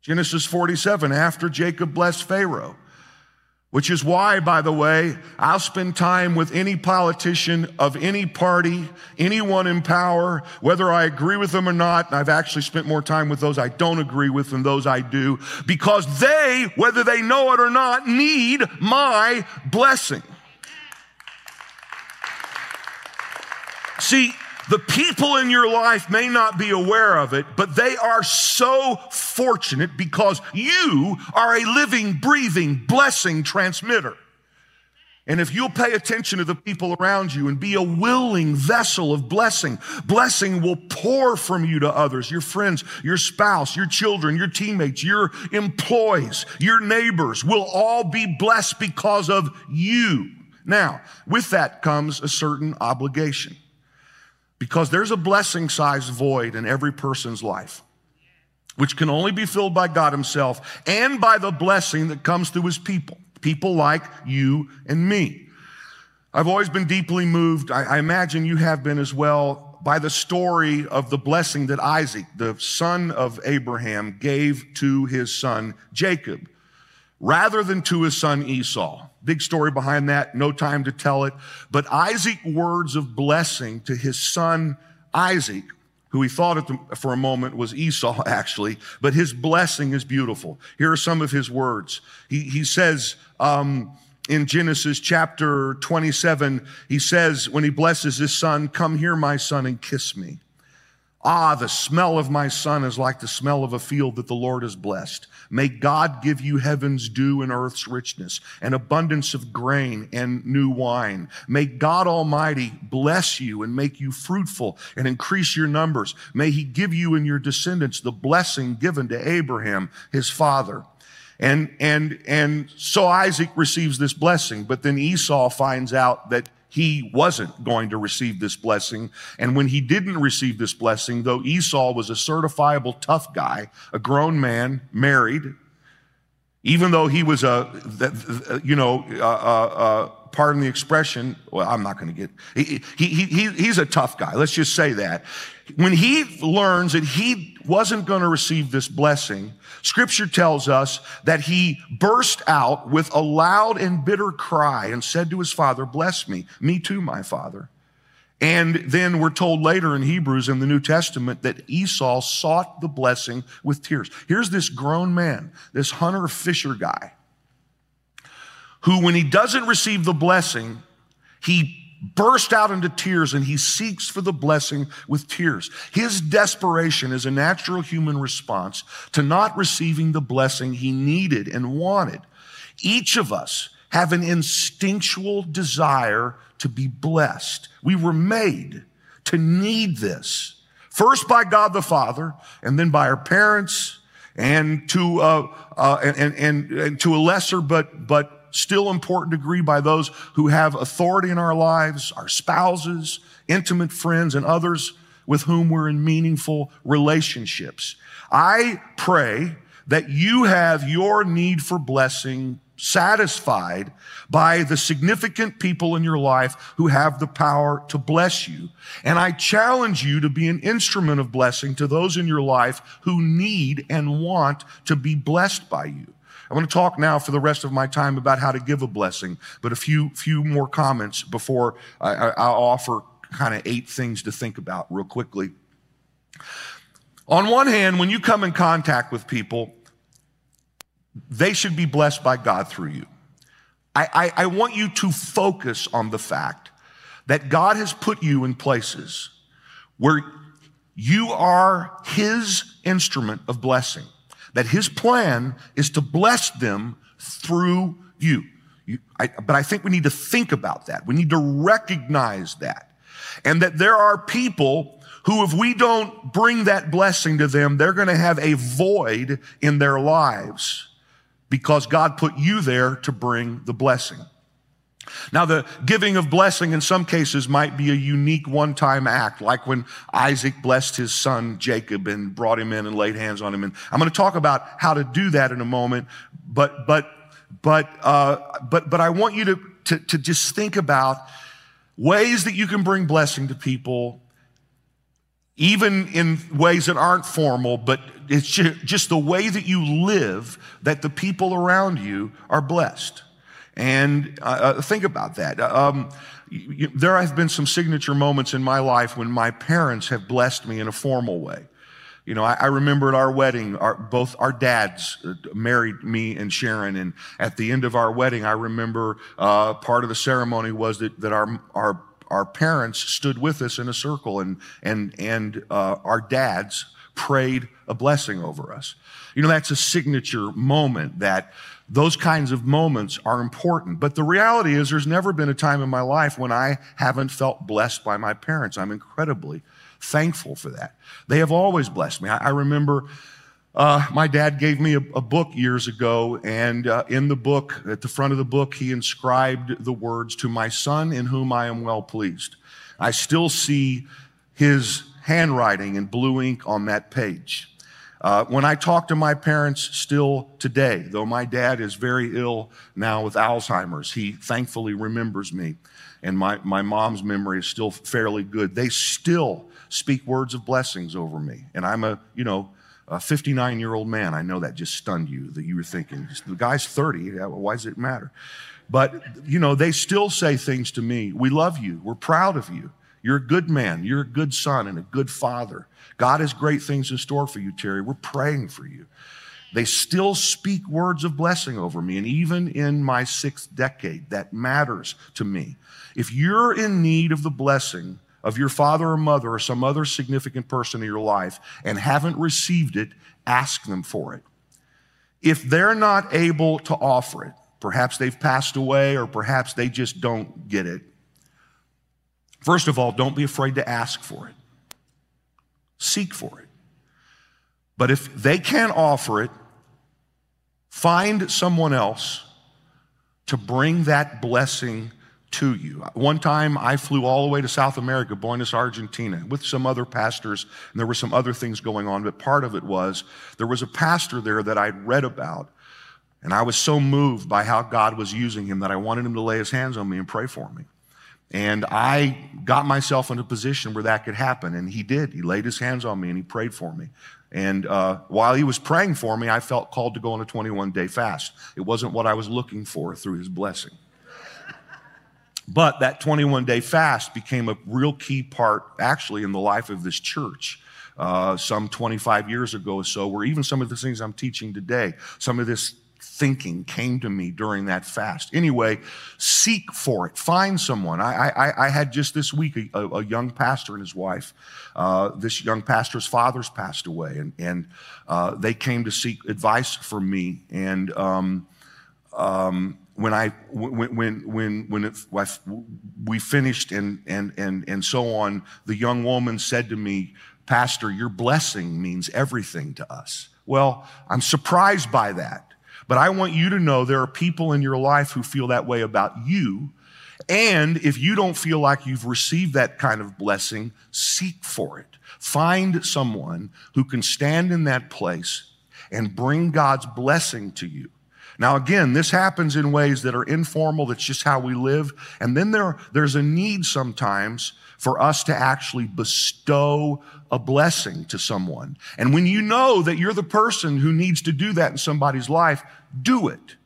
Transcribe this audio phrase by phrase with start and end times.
[0.03, 2.77] Genesis 47, after Jacob blessed Pharaoh.
[3.71, 8.89] Which is why, by the way, I'll spend time with any politician of any party,
[9.17, 12.09] anyone in power, whether I agree with them or not.
[12.09, 15.03] And I've actually spent more time with those I don't agree with than those I
[15.03, 20.25] do, because they, whether they know it or not, need my blessing.
[24.01, 24.33] See,
[24.71, 28.97] the people in your life may not be aware of it, but they are so
[29.11, 34.17] fortunate because you are a living, breathing, blessing transmitter.
[35.27, 39.13] And if you'll pay attention to the people around you and be a willing vessel
[39.13, 44.37] of blessing, blessing will pour from you to others, your friends, your spouse, your children,
[44.37, 50.31] your teammates, your employees, your neighbors will all be blessed because of you.
[50.65, 53.57] Now, with that comes a certain obligation.
[54.61, 57.83] Because there's a blessing sized void in every person's life,
[58.77, 62.67] which can only be filled by God Himself and by the blessing that comes through
[62.67, 65.49] His people, people like you and me.
[66.33, 70.11] I've always been deeply moved, I, I imagine you have been as well, by the
[70.11, 76.49] story of the blessing that Isaac, the son of Abraham, gave to his son Jacob
[77.19, 79.10] rather than to his son Esau.
[79.23, 81.35] Big story behind that, no time to tell it.
[81.71, 84.77] But Isaac words of blessing to his son
[85.13, 85.65] Isaac,
[86.11, 90.59] who he thought the, for a moment was Esau actually, but his blessing is beautiful.
[90.79, 92.01] Here are some of his words.
[92.29, 93.93] He, he says, um,
[94.29, 99.67] in Genesis chapter 27, he says, when he blesses his son, come here, my son,
[99.67, 100.39] and kiss me.
[101.23, 104.35] Ah, the smell of my son is like the smell of a field that the
[104.35, 105.27] Lord has blessed.
[105.51, 110.71] May God give you heaven's dew and earth's richness, an abundance of grain and new
[110.71, 111.29] wine.
[111.47, 116.15] May God Almighty bless you and make you fruitful and increase your numbers.
[116.33, 120.85] May he give you and your descendants the blessing given to Abraham, his father.
[121.39, 127.11] And, and, and so Isaac receives this blessing, but then Esau finds out that he
[127.13, 129.11] wasn't going to receive this blessing.
[129.39, 133.99] And when he didn't receive this blessing, though Esau was a certifiable tough guy, a
[133.99, 135.43] grown man, married,
[136.63, 141.83] even though he was a, you know, uh, uh, uh, pardon the expression, well, I'm
[141.83, 144.35] not going to get, he, he, he, he's a tough guy.
[144.35, 145.25] Let's just say that.
[145.77, 151.43] When he learns that he wasn't going to receive this blessing, scripture tells us that
[151.43, 156.29] he burst out with a loud and bitter cry and said to his father, bless
[156.29, 157.69] me, me too, my father.
[158.41, 162.89] And then we're told later in Hebrews in the New Testament that Esau sought the
[162.89, 164.11] blessing with tears.
[164.29, 167.13] Here's this grown man, this hunter fisher guy,
[168.83, 170.83] who when he doesn't receive the blessing,
[171.43, 175.71] he burst out into tears and he seeks for the blessing with tears.
[175.93, 181.79] His desperation is a natural human response to not receiving the blessing he needed and
[181.79, 182.21] wanted.
[182.81, 187.69] Each of us have an instinctual desire to be blessed.
[187.83, 188.85] We were made
[189.25, 190.57] to need this.
[190.89, 193.99] First by God the Father, and then by our parents,
[194.37, 199.61] and to uh, uh, and, and, and to a lesser but but still important degree
[199.61, 204.93] by those who have authority in our lives, our spouses, intimate friends, and others
[205.27, 207.97] with whom we're in meaningful relationships.
[208.31, 213.93] I pray that you have your need for blessing satisfied
[214.31, 218.71] by the significant people in your life who have the power to bless you.
[219.05, 222.81] And I challenge you to be an instrument of blessing to those in your life
[223.03, 226.15] who need and want to be blessed by you.
[226.51, 228.83] I want to talk now for the rest of my time about how to give
[228.83, 233.63] a blessing, but a few, few more comments before I, I, I'll offer kind of
[233.65, 235.51] eight things to think about real quickly.
[237.29, 239.73] On one hand, when you come in contact with people,
[241.31, 243.07] they should be blessed by God through you.
[243.95, 246.71] I, I, I, want you to focus on the fact
[247.27, 249.31] that God has put you in places
[249.99, 250.23] where
[250.95, 254.05] you are His instrument of blessing,
[254.55, 258.45] that His plan is to bless them through you.
[258.87, 261.07] you I, but I think we need to think about that.
[261.07, 262.91] We need to recognize that.
[263.45, 267.93] And that there are people who, if we don't bring that blessing to them, they're
[267.93, 270.89] going to have a void in their lives
[271.49, 274.19] because God put you there to bring the blessing.
[275.33, 279.41] Now, the giving of blessing in some cases might be a unique one time act,
[279.41, 283.55] like when Isaac blessed his son Jacob and brought him in and laid hands on
[283.55, 283.65] him.
[283.65, 286.09] And I'm going to talk about how to do that in a moment,
[286.47, 287.11] but, but,
[287.63, 291.19] but, uh, but, but I want you to, to, to just think about
[291.97, 294.21] ways that you can bring blessing to people,
[295.57, 301.03] even in ways that aren't formal, but it's just the way that you live that
[301.03, 303.25] the people around you are blessed.
[303.77, 305.61] And uh, uh think about that.
[305.61, 306.11] Uh, um,
[306.95, 310.81] there have been some signature moments in my life when my parents have blessed me
[310.81, 311.67] in a formal way.
[312.27, 316.37] You know, I, I remember at our wedding, our, both our dads uh, married me
[316.37, 320.15] and Sharon, and at the end of our wedding, I remember uh, part of the
[320.15, 324.59] ceremony was that, that our, our, our parents stood with us in a circle, and,
[324.83, 328.95] and, and uh, our dads prayed a blessing over us.
[329.35, 331.53] You know, that's a signature moment that
[331.93, 333.99] those kinds of moments are important.
[333.99, 337.31] But the reality is, there's never been a time in my life when I haven't
[337.31, 338.79] felt blessed by my parents.
[338.79, 339.63] I'm incredibly
[340.01, 340.95] thankful for that.
[341.27, 342.29] They have always blessed me.
[342.29, 343.07] I, I remember
[343.75, 347.83] uh, my dad gave me a, a book years ago, and uh, in the book,
[347.89, 351.53] at the front of the book, he inscribed the words, To my son in whom
[351.53, 352.57] I am well pleased.
[352.99, 354.07] I still see
[354.55, 357.75] his handwriting in blue ink on that page.
[358.21, 362.71] Uh, when I talk to my parents still today, though my dad is very ill
[362.95, 365.77] now with Alzheimer's, he thankfully remembers me,
[366.23, 368.75] and my, my mom's memory is still fairly good.
[368.75, 371.65] They still speak words of blessings over me.
[371.75, 372.71] And I'm a, you know,
[373.09, 374.35] a 59 year old man.
[374.35, 377.31] I know that just stunned you that you were thinking, the guy's 30.
[377.39, 378.31] Why does it matter?
[378.91, 381.33] But, you know, they still say things to me.
[381.33, 382.01] We love you.
[382.05, 382.93] We're proud of you.
[383.23, 384.05] You're a good man.
[384.05, 385.87] You're a good son and a good father.
[386.17, 388.01] God has great things in store for you, Terry.
[388.01, 389.07] We're praying for you.
[389.73, 392.19] They still speak words of blessing over me.
[392.19, 395.77] And even in my sixth decade, that matters to me.
[396.17, 400.05] If you're in need of the blessing of your father or mother or some other
[400.05, 403.11] significant person in your life and haven't received it,
[403.47, 404.43] ask them for it.
[405.43, 410.21] If they're not able to offer it, perhaps they've passed away or perhaps they just
[410.21, 411.03] don't get it,
[412.61, 414.55] First of all, don't be afraid to ask for it,
[415.99, 416.69] seek for it.
[417.97, 419.51] But if they can't offer it,
[420.89, 422.45] find someone else
[423.47, 425.11] to bring that blessing
[425.51, 426.05] to you.
[426.15, 430.05] One time I flew all the way to South America, Buenos Argentina, with some other
[430.05, 433.25] pastors, and there were some other things going on, but part of it was
[433.59, 435.71] there was a pastor there that I'd read about,
[436.43, 439.35] and I was so moved by how God was using him that I wanted him
[439.35, 440.85] to lay his hands on me and pray for me.
[441.51, 444.75] And I got myself in a position where that could happen.
[444.75, 445.33] And he did.
[445.33, 447.09] He laid his hands on me and he prayed for me.
[447.53, 450.45] And uh, while he was praying for me, I felt called to go on a
[450.45, 451.53] 21 day fast.
[451.77, 453.93] It wasn't what I was looking for through his blessing.
[455.67, 460.03] But that 21 day fast became a real key part, actually, in the life of
[460.03, 460.81] this church.
[461.17, 464.73] Uh, some 25 years ago or so, where even some of the things I'm teaching
[464.73, 465.95] today, some of this
[466.41, 468.55] thinking came to me during that fast.
[468.55, 468.99] Anyway,
[469.37, 470.39] seek for it.
[470.39, 471.21] Find someone.
[471.21, 474.55] I, I, I had just this week a, a, young pastor and his wife.
[474.97, 477.89] Uh, this young pastor's father's passed away, and, and
[478.27, 480.63] uh, they came to seek advice from me.
[480.71, 481.69] And um,
[482.33, 485.19] um, when I when when when when it,
[486.25, 491.11] we finished and and and and so on, the young woman said to me, "Pastor,
[491.11, 495.70] your blessing means everything to us." Well, I'm surprised by that
[496.11, 498.85] but I want you to know there are people in your life who feel that
[498.85, 499.91] way about you.
[500.49, 505.07] And if you don't feel like you've received that kind of blessing, seek for it.
[505.39, 508.73] Find someone who can stand in that place
[509.13, 511.11] and bring God's blessing to you.
[511.59, 514.07] Now, again, this happens in ways that are informal.
[514.07, 515.13] That's just how we live.
[515.41, 521.39] And then there, there's a need sometimes for us to actually bestow a blessing to
[521.39, 521.99] someone.
[522.17, 525.51] And when you know that you're the person who needs to do that in somebody's
[525.51, 525.83] life,
[526.23, 526.77] do it.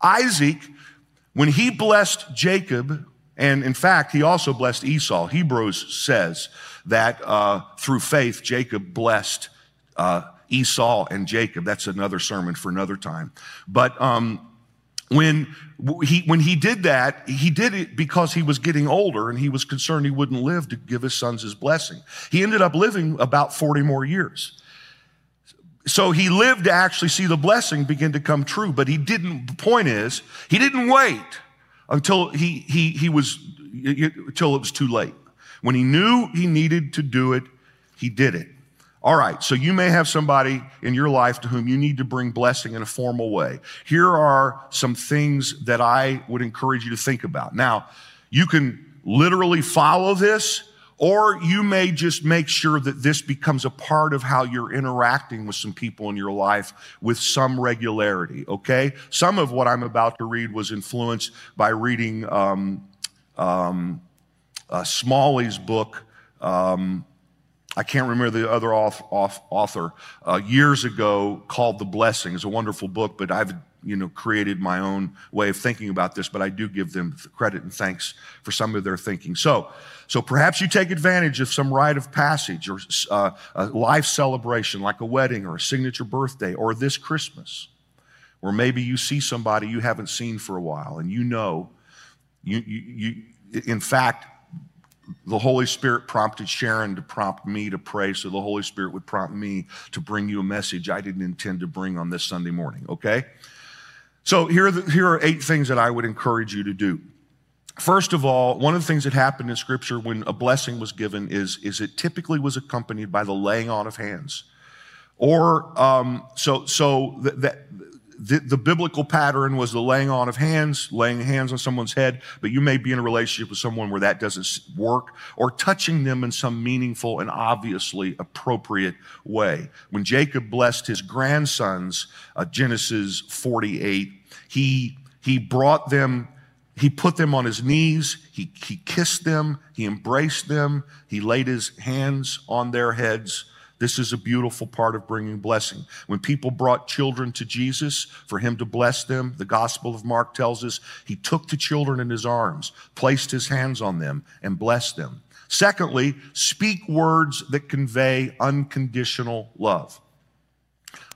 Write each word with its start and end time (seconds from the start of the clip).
Isaac, 0.00 0.58
when 1.34 1.48
he 1.48 1.70
blessed 1.70 2.34
Jacob, 2.34 3.06
and 3.36 3.62
in 3.62 3.74
fact, 3.74 4.12
he 4.12 4.22
also 4.22 4.54
blessed 4.54 4.84
Esau. 4.84 5.26
Hebrews 5.26 5.94
says 5.94 6.48
that 6.86 7.20
uh, 7.22 7.60
through 7.78 8.00
faith, 8.00 8.42
Jacob 8.42 8.94
blessed 8.94 9.50
uh, 9.96 10.22
Esau 10.48 11.06
and 11.10 11.26
Jacob. 11.26 11.64
That's 11.64 11.86
another 11.86 12.18
sermon 12.18 12.54
for 12.54 12.68
another 12.68 12.96
time. 12.96 13.32
But 13.66 14.00
um, 14.00 14.46
when 15.08 15.54
he 16.02 16.22
when 16.26 16.40
he 16.40 16.56
did 16.56 16.82
that, 16.84 17.28
he 17.28 17.50
did 17.50 17.74
it 17.74 17.96
because 17.96 18.34
he 18.34 18.42
was 18.42 18.58
getting 18.58 18.88
older 18.88 19.30
and 19.30 19.38
he 19.38 19.48
was 19.48 19.64
concerned 19.64 20.04
he 20.04 20.10
wouldn't 20.10 20.42
live 20.42 20.68
to 20.68 20.76
give 20.76 21.02
his 21.02 21.14
sons 21.14 21.42
his 21.42 21.54
blessing. 21.54 22.00
He 22.30 22.42
ended 22.42 22.62
up 22.62 22.74
living 22.74 23.18
about 23.20 23.54
40 23.54 23.82
more 23.82 24.04
years. 24.04 24.60
So 25.86 26.10
he 26.10 26.28
lived 26.28 26.64
to 26.64 26.72
actually 26.72 27.08
see 27.08 27.26
the 27.26 27.36
blessing 27.36 27.84
begin 27.84 28.12
to 28.12 28.20
come 28.20 28.44
true, 28.44 28.72
but 28.72 28.88
he 28.88 28.98
didn't, 28.98 29.46
the 29.46 29.54
point 29.54 29.86
is, 29.86 30.22
he 30.48 30.58
didn't 30.58 30.88
wait 30.88 31.22
until 31.88 32.30
he, 32.30 32.64
he, 32.66 32.90
he 32.90 33.08
was, 33.08 33.38
until 33.72 34.56
it 34.56 34.58
was 34.58 34.72
too 34.72 34.88
late. 34.88 35.14
When 35.62 35.76
he 35.76 35.84
knew 35.84 36.28
he 36.34 36.48
needed 36.48 36.92
to 36.94 37.02
do 37.02 37.34
it, 37.34 37.44
he 37.96 38.08
did 38.08 38.34
it. 38.34 38.48
All 39.06 39.14
right, 39.14 39.40
so 39.40 39.54
you 39.54 39.72
may 39.72 39.88
have 39.88 40.08
somebody 40.08 40.60
in 40.82 40.92
your 40.92 41.08
life 41.08 41.40
to 41.42 41.48
whom 41.48 41.68
you 41.68 41.76
need 41.76 41.98
to 41.98 42.04
bring 42.04 42.32
blessing 42.32 42.74
in 42.74 42.82
a 42.82 42.86
formal 42.86 43.30
way. 43.30 43.60
Here 43.84 44.08
are 44.08 44.66
some 44.70 44.96
things 44.96 45.64
that 45.66 45.80
I 45.80 46.24
would 46.26 46.42
encourage 46.42 46.82
you 46.82 46.90
to 46.90 46.96
think 46.96 47.22
about. 47.22 47.54
Now, 47.54 47.86
you 48.30 48.48
can 48.48 48.84
literally 49.04 49.62
follow 49.62 50.14
this, 50.14 50.64
or 50.98 51.40
you 51.40 51.62
may 51.62 51.92
just 51.92 52.24
make 52.24 52.48
sure 52.48 52.80
that 52.80 53.00
this 53.00 53.22
becomes 53.22 53.64
a 53.64 53.70
part 53.70 54.12
of 54.12 54.24
how 54.24 54.42
you're 54.42 54.72
interacting 54.72 55.46
with 55.46 55.54
some 55.54 55.72
people 55.72 56.10
in 56.10 56.16
your 56.16 56.32
life 56.32 56.72
with 57.00 57.16
some 57.16 57.60
regularity, 57.60 58.44
okay? 58.48 58.92
Some 59.10 59.38
of 59.38 59.52
what 59.52 59.68
I'm 59.68 59.84
about 59.84 60.18
to 60.18 60.24
read 60.24 60.52
was 60.52 60.72
influenced 60.72 61.30
by 61.56 61.68
reading 61.68 62.28
um, 62.28 62.88
um, 63.36 64.02
uh, 64.68 64.82
Smalley's 64.82 65.58
book. 65.58 66.02
Um, 66.40 67.04
I 67.76 67.82
can't 67.82 68.08
remember 68.08 68.30
the 68.30 68.50
other 68.50 68.74
author, 68.74 69.92
uh, 70.24 70.40
years 70.44 70.84
ago 70.84 71.42
called 71.46 71.78
The 71.78 71.84
Blessing. 71.84 72.34
It's 72.34 72.44
a 72.44 72.48
wonderful 72.48 72.88
book, 72.88 73.18
but 73.18 73.30
I've 73.30 73.52
you 73.86 73.94
know, 73.94 74.08
created 74.08 74.60
my 74.60 74.80
own 74.80 75.16
way 75.30 75.48
of 75.48 75.56
thinking 75.56 75.88
about 75.90 76.16
this, 76.16 76.28
but 76.28 76.42
I 76.42 76.48
do 76.48 76.68
give 76.68 76.92
them 76.92 77.16
credit 77.36 77.62
and 77.62 77.72
thanks 77.72 78.14
for 78.42 78.50
some 78.50 78.74
of 78.74 78.82
their 78.82 78.96
thinking. 78.96 79.36
So, 79.36 79.70
so 80.08 80.20
perhaps 80.20 80.60
you 80.60 80.66
take 80.66 80.90
advantage 80.90 81.40
of 81.40 81.52
some 81.52 81.72
rite 81.72 81.96
of 81.96 82.10
passage 82.10 82.68
or 82.68 82.80
uh, 83.10 83.30
a 83.54 83.66
life 83.66 84.04
celebration 84.04 84.80
like 84.80 85.00
a 85.00 85.04
wedding 85.04 85.46
or 85.46 85.54
a 85.54 85.60
signature 85.60 86.02
birthday 86.02 86.52
or 86.54 86.74
this 86.74 86.96
Christmas, 86.96 87.68
or 88.42 88.50
maybe 88.50 88.82
you 88.82 88.96
see 88.96 89.20
somebody 89.20 89.68
you 89.68 89.78
haven't 89.78 90.08
seen 90.08 90.38
for 90.38 90.56
a 90.56 90.62
while 90.62 90.98
and 90.98 91.10
you 91.10 91.22
know, 91.22 91.70
you, 92.42 92.62
you, 92.66 92.80
you 92.80 93.62
in 93.66 93.80
fact, 93.80 94.26
the 95.26 95.38
Holy 95.38 95.66
Spirit 95.66 96.08
prompted 96.08 96.48
Sharon 96.48 96.96
to 96.96 97.02
prompt 97.02 97.46
me 97.46 97.70
to 97.70 97.78
pray, 97.78 98.12
so 98.12 98.28
the 98.28 98.40
Holy 98.40 98.62
Spirit 98.62 98.92
would 98.92 99.06
prompt 99.06 99.34
me 99.34 99.66
to 99.92 100.00
bring 100.00 100.28
you 100.28 100.40
a 100.40 100.44
message 100.44 100.88
I 100.88 101.00
didn't 101.00 101.22
intend 101.22 101.60
to 101.60 101.66
bring 101.66 101.98
on 101.98 102.10
this 102.10 102.24
Sunday 102.24 102.50
morning, 102.50 102.86
okay? 102.88 103.24
So 104.24 104.46
here 104.46 104.66
are, 104.66 104.70
the, 104.70 104.90
here 104.90 105.06
are 105.06 105.20
eight 105.22 105.42
things 105.42 105.68
that 105.68 105.78
I 105.78 105.90
would 105.90 106.04
encourage 106.04 106.54
you 106.54 106.64
to 106.64 106.72
do. 106.72 107.00
First 107.78 108.12
of 108.12 108.24
all, 108.24 108.58
one 108.58 108.74
of 108.74 108.80
the 108.80 108.86
things 108.86 109.04
that 109.04 109.12
happened 109.12 109.50
in 109.50 109.56
Scripture 109.56 110.00
when 110.00 110.24
a 110.26 110.32
blessing 110.32 110.80
was 110.80 110.92
given 110.92 111.28
is, 111.30 111.58
is 111.62 111.80
it 111.80 111.96
typically 111.96 112.40
was 112.40 112.56
accompanied 112.56 113.12
by 113.12 113.22
the 113.22 113.34
laying 113.34 113.68
on 113.70 113.86
of 113.86 113.96
hands. 113.96 114.44
Or, 115.18 115.78
um, 115.80 116.24
so, 116.34 116.66
so 116.66 117.16
that, 117.20 117.40
that 117.42 117.58
the, 118.18 118.40
the, 118.40 118.56
biblical 118.56 119.04
pattern 119.04 119.56
was 119.56 119.72
the 119.72 119.80
laying 119.80 120.10
on 120.10 120.28
of 120.28 120.36
hands, 120.36 120.90
laying 120.90 121.20
hands 121.20 121.52
on 121.52 121.58
someone's 121.58 121.92
head, 121.92 122.22
but 122.40 122.50
you 122.50 122.60
may 122.60 122.76
be 122.76 122.92
in 122.92 122.98
a 122.98 123.02
relationship 123.02 123.50
with 123.50 123.58
someone 123.58 123.90
where 123.90 124.00
that 124.00 124.20
doesn't 124.20 124.76
work, 124.76 125.08
or 125.36 125.50
touching 125.50 126.04
them 126.04 126.24
in 126.24 126.32
some 126.32 126.62
meaningful 126.62 127.20
and 127.20 127.30
obviously 127.30 128.16
appropriate 128.18 128.94
way. 129.24 129.68
When 129.90 130.04
Jacob 130.04 130.50
blessed 130.50 130.86
his 130.86 131.02
grandsons, 131.02 132.06
uh, 132.34 132.44
Genesis 132.46 133.20
48, 133.28 134.10
he, 134.48 134.98
he 135.22 135.38
brought 135.38 135.90
them, 135.90 136.28
he 136.76 136.90
put 136.90 137.16
them 137.16 137.34
on 137.34 137.44
his 137.44 137.62
knees, 137.62 138.28
he, 138.32 138.50
he 138.64 138.76
kissed 138.76 139.24
them, 139.24 139.58
he 139.74 139.84
embraced 139.84 140.48
them, 140.48 140.84
he 141.06 141.20
laid 141.20 141.46
his 141.46 141.76
hands 141.78 142.40
on 142.48 142.70
their 142.70 142.92
heads 142.92 143.44
this 143.78 143.98
is 143.98 144.12
a 144.12 144.18
beautiful 144.18 144.66
part 144.66 144.94
of 144.94 145.06
bringing 145.06 145.38
blessing. 145.38 145.84
When 146.06 146.18
people 146.18 146.50
brought 146.50 146.88
children 146.88 147.32
to 147.32 147.44
Jesus 147.44 148.06
for 148.26 148.38
him 148.38 148.56
to 148.56 148.64
bless 148.64 149.04
them, 149.04 149.34
the 149.36 149.44
Gospel 149.44 149.94
of 149.94 150.04
Mark 150.04 150.32
tells 150.32 150.64
us 150.64 150.80
he 151.04 151.16
took 151.16 151.48
the 151.48 151.56
children 151.56 152.00
in 152.00 152.08
his 152.08 152.24
arms, 152.24 152.72
placed 152.94 153.30
his 153.30 153.48
hands 153.48 153.82
on 153.82 153.98
them, 153.98 154.24
and 154.42 154.58
blessed 154.58 154.96
them. 154.96 155.22
Secondly, 155.48 156.14
speak 156.32 156.88
words 156.88 157.44
that 157.50 157.68
convey 157.68 158.34
unconditional 158.40 159.50
love. 159.58 160.00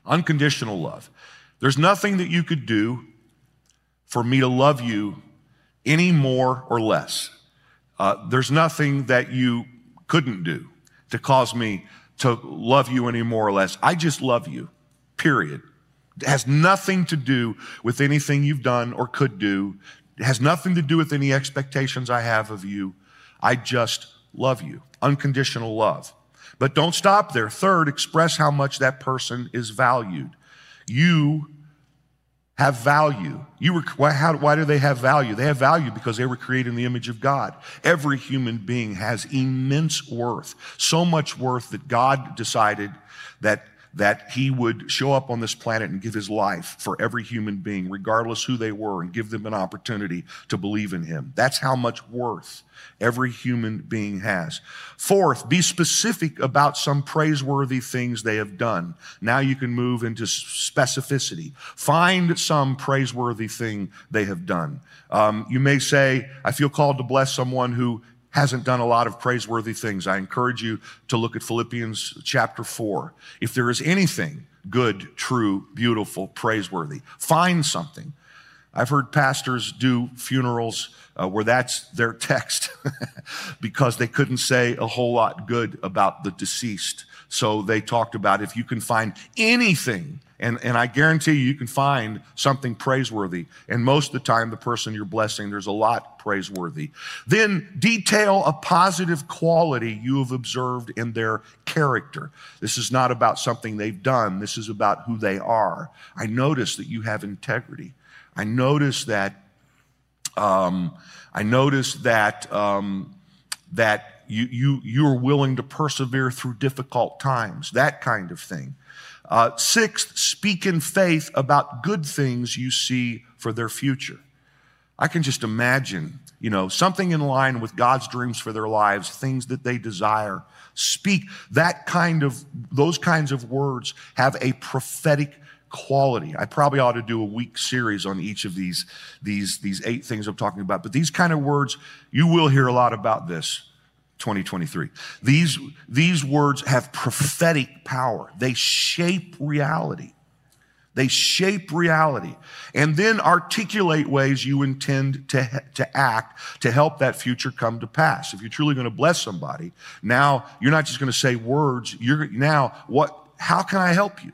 Unconditional 0.07 0.81
love. 0.81 1.11
There's 1.61 1.79
nothing 1.79 2.19
that 2.19 2.29
you 2.29 2.43
could 2.43 2.67
do 2.67 3.07
for 4.07 4.23
me 4.23 4.41
to 4.41 4.49
love 4.49 4.81
you 4.81 5.23
any 5.87 6.13
more 6.13 6.65
or 6.69 6.81
less. 6.81 7.31
Uh, 7.99 8.29
there's 8.29 8.51
nothing 8.51 9.07
that 9.07 9.33
you 9.33 9.65
couldn't 10.07 10.43
do 10.43 10.69
to 11.11 11.19
cause 11.19 11.55
me 11.55 11.87
to 12.21 12.35
love 12.45 12.91
you 12.91 13.09
any 13.09 13.23
more 13.23 13.47
or 13.47 13.53
less. 13.53 13.77
I 13.83 13.95
just 13.95 14.23
love 14.23 14.49
you, 14.49 14.71
period. 15.17 15.63
It 16.21 16.29
has 16.29 16.47
nothing 16.47 17.05
to 17.07 17.17
do 17.17 17.57
with 17.83 18.01
anything 18.01 18.45
you've 18.45 18.63
done 18.63 18.93
or 18.93 19.07
could 19.07 19.39
do. 19.39 19.77
It 20.19 20.25
has 20.25 20.41
nothing 20.41 20.75
to 20.75 20.83
do 20.83 20.97
with 20.97 21.13
any 21.13 21.33
expectations 21.33 22.11
I 22.11 22.21
have 22.21 22.51
of 22.51 22.65
you. 22.65 22.95
I 23.41 23.57
just 23.57 24.07
love 24.35 24.63
you. 24.63 24.83
Unconditional 25.01 25.75
love. 25.75 26.15
But 26.59 26.75
don't 26.75 26.95
stop 26.95 27.33
there. 27.33 27.49
Third, 27.49 27.89
express 27.89 28.37
how 28.37 28.51
much 28.51 28.79
that 28.79 29.01
person 29.01 29.49
is 29.55 29.71
valued. 29.71 30.37
You 30.87 31.51
have 32.61 32.77
value. 32.77 33.43
You 33.59 33.73
were, 33.73 33.85
why, 33.97 34.13
how, 34.13 34.37
why 34.37 34.55
do 34.55 34.67
they 34.67 34.77
have 34.77 34.99
value? 34.99 35.35
They 35.35 35.47
have 35.47 35.57
value 35.57 35.91
because 35.91 36.19
they 36.19 36.27
were 36.27 36.37
created 36.37 36.69
in 36.69 36.77
the 36.77 36.85
image 36.85 37.09
of 37.09 37.19
God. 37.19 37.55
Every 37.83 38.19
human 38.19 38.59
being 38.59 38.97
has 38.97 39.25
immense 39.33 40.11
worth, 40.11 40.55
so 40.77 41.07
much 41.07 41.39
worth 41.39 41.71
that 41.71 41.89
God 41.89 42.37
decided 42.37 42.91
that 43.41 43.65
that 43.95 44.31
he 44.31 44.51
would 44.51 44.91
show 44.91 45.13
up 45.13 45.31
on 45.31 45.41
this 45.41 45.55
planet 45.55 45.91
and 45.91 46.01
give 46.01 46.15
his 46.15 46.31
life 46.31 46.77
for 46.79 47.01
every 47.01 47.23
human 47.23 47.57
being, 47.57 47.91
regardless 47.91 48.45
who 48.45 48.57
they 48.57 48.73
were, 48.73 49.03
and 49.03 49.13
give 49.13 49.31
them 49.31 49.47
an 49.47 49.55
opportunity 49.55 50.25
to 50.49 50.57
believe 50.57 50.93
in 50.93 51.05
him. 51.05 51.33
That's 51.35 51.59
how 51.59 51.75
much 51.75 52.09
worth 52.09 52.63
every 53.01 53.31
human 53.31 53.79
being 53.79 54.21
has. 54.21 54.61
Fourth, 54.97 55.49
be 55.49 55.61
specific 55.61 56.39
about 56.39 56.77
some 56.77 57.03
praiseworthy 57.03 57.81
things 57.81 58.23
they 58.23 58.37
have 58.37 58.57
done. 58.57 58.95
Now 59.21 59.41
you 59.41 59.57
can 59.57 59.71
move 59.71 60.03
into 60.03 60.25
specificity. 60.25 61.55
Find 61.57 62.39
some 62.39 62.77
praiseworthy 62.77 63.49
thing 63.49 63.91
they 64.11 64.25
have 64.25 64.47
done. 64.47 64.81
Um, 65.11 65.47
you 65.51 65.61
may 65.61 65.79
say, 65.79 66.29
I 66.45 66.53
feel 66.53 66.69
called 66.69 66.99
to 66.99 67.05
bless 67.05 67.35
someone 67.35 67.73
who 67.73 68.03
hasn't 68.31 68.65
done 68.65 68.81
a 68.81 68.87
lot 68.87 69.07
of 69.07 69.19
praiseworthy 69.19 69.73
things. 69.73 70.07
I 70.07 70.17
encourage 70.17 70.63
you 70.63 70.81
to 71.09 71.17
look 71.17 71.37
at 71.37 71.43
Philippians 71.43 72.23
chapter 72.25 72.65
4. 72.65 73.13
If 73.41 73.55
there 73.55 73.71
is 73.71 73.83
anything 73.83 74.47
good, 74.69 75.17
true, 75.17 75.67
beautiful, 75.75 76.29
praiseworthy, 76.29 77.01
find 77.19 77.65
something. 77.65 78.13
I've 78.73 78.91
heard 78.91 79.11
pastors 79.11 79.73
do 79.73 80.11
funerals 80.15 80.95
uh, 81.21 81.29
where 81.29 81.45
that's 81.45 81.89
their 81.91 82.13
text 82.31 82.71
because 83.61 83.97
they 83.97 84.07
couldn't 84.07 84.39
say 84.39 84.77
a 84.77 84.87
whole 84.87 85.13
lot 85.13 85.49
good 85.49 85.79
about 85.83 86.23
the 86.23 86.31
deceased. 86.31 87.05
So 87.31 87.63
they 87.63 87.81
talked 87.81 88.15
about 88.15 88.43
if 88.43 88.57
you 88.57 88.65
can 88.65 88.81
find 88.81 89.15
anything 89.39 90.21
and, 90.41 90.59
and 90.65 90.77
I 90.77 90.87
guarantee 90.87 91.33
you, 91.33 91.45
you 91.45 91.55
can 91.55 91.67
find 91.67 92.23
something 92.35 92.75
praiseworthy. 92.75 93.47
And 93.69 93.85
most 93.85 94.09
of 94.09 94.13
the 94.15 94.21
time, 94.21 94.49
the 94.51 94.57
person 94.57 94.95
you're 94.95 95.05
blessing, 95.05 95.51
there's 95.51 95.67
a 95.67 95.73
lot 95.73 96.19
praiseworthy. 96.19 96.91
Then 97.27 97.77
detail 97.79 98.43
a 98.47 98.55
positive 98.55 99.29
quality 99.29 99.93
you 100.03 100.19
have 100.21 100.33
observed 100.33 100.93
in 100.97 101.13
their 101.13 101.43
character. 101.67 102.31
This 102.61 102.79
is 102.79 102.91
not 102.91 103.11
about 103.11 103.39
something 103.39 103.77
they've 103.77 104.03
done, 104.03 104.41
this 104.41 104.57
is 104.57 104.71
about 104.71 105.03
who 105.05 105.19
they 105.19 105.39
are. 105.39 105.91
I 106.17 106.27
notice 106.27 106.77
that 106.77 106.87
you 106.87 107.03
have 107.03 107.23
integrity. 107.23 107.93
I 108.35 108.45
notice 108.45 109.05
that. 109.05 109.45
Um, 110.37 110.97
I 111.35 111.43
notice 111.43 111.95
that 111.95 112.51
um, 112.53 113.15
that 113.73 114.10
you 114.31 114.49
you 114.51 114.81
you 114.85 115.07
are 115.07 115.19
willing 115.19 115.57
to 115.57 115.63
persevere 115.63 116.31
through 116.31 116.55
difficult 116.55 117.21
times. 117.21 117.71
That 117.73 118.01
kind 118.01 118.31
of 118.31 118.41
thing. 118.41 118.77
Uh, 119.29 119.57
sixth, 119.57 120.19
speak 120.19 120.67
in 120.67 120.81
faith 120.81 121.31
about 121.35 121.83
good 121.85 122.05
things 122.05 122.57
you 122.57 122.71
see 122.71 123.23
for 123.37 123.53
their 123.53 123.69
future. 123.69 124.19
I 124.99 125.07
can 125.07 125.23
just 125.23 125.45
imagine, 125.45 126.19
you 126.41 126.51
know, 126.51 126.69
something 126.69 127.13
in 127.13 127.21
line 127.21 127.61
with 127.61 127.77
God's 127.77 128.09
dreams 128.09 128.41
for 128.41 128.53
their 128.53 128.67
lives, 128.67 129.09
things 129.09 129.47
that 129.47 129.63
they 129.63 129.79
desire. 129.79 130.43
Speak 130.75 131.23
that 131.53 131.87
kind 131.87 132.25
of, 132.25 132.45
those 132.73 132.99
kinds 132.99 133.31
of 133.31 133.51
words 133.51 133.95
have 134.15 134.37
a 134.41 134.53
prophetic 134.55 135.35
quality. 135.71 136.35
I 136.37 136.47
probably 136.47 136.81
ought 136.81 136.93
to 136.93 137.03
do 137.03 137.23
a 137.23 137.25
week 137.25 137.57
series 137.57 138.05
on 138.05 138.19
each 138.19 138.45
of 138.45 138.57
these, 138.57 138.85
these, 139.23 139.59
these 139.59 139.81
eight 139.87 140.05
things 140.05 140.27
I'm 140.27 140.35
talking 140.35 140.61
about. 140.61 140.83
But 140.83 140.93
these 140.93 141.11
kind 141.11 141.33
of 141.33 141.39
words, 141.39 141.79
you 142.11 142.27
will 142.27 142.49
hear 142.49 142.67
a 142.67 142.73
lot 142.73 142.93
about 142.93 143.29
this 143.29 143.63
2023. 144.21 144.89
These, 145.23 145.59
these 145.89 146.25
words 146.25 146.63
have 146.67 146.93
prophetic 146.93 147.85
power. 147.85 148.31
They 148.39 148.55
shape 148.55 149.35
reality. 149.41 150.13
They 150.95 151.07
shape 151.07 151.73
reality 151.73 152.35
and 152.75 152.97
then 152.97 153.21
articulate 153.21 154.09
ways 154.09 154.45
you 154.45 154.63
intend 154.63 155.29
to, 155.29 155.63
to 155.75 155.97
act 155.97 156.41
to 156.63 156.73
help 156.73 156.99
that 156.99 157.15
future 157.15 157.53
come 157.53 157.79
to 157.81 157.87
pass. 157.87 158.35
If 158.35 158.41
you're 158.41 158.51
truly 158.51 158.75
going 158.75 158.85
to 158.85 158.91
bless 158.91 159.23
somebody, 159.23 159.73
now 160.03 160.47
you're 160.61 160.73
not 160.73 160.87
just 160.87 160.99
going 160.99 161.11
to 161.11 161.17
say 161.17 161.37
words. 161.37 161.97
You're 162.01 162.27
now 162.29 162.75
what, 162.89 163.17
how 163.39 163.63
can 163.63 163.79
I 163.79 163.93
help 163.93 164.25
you? 164.25 164.33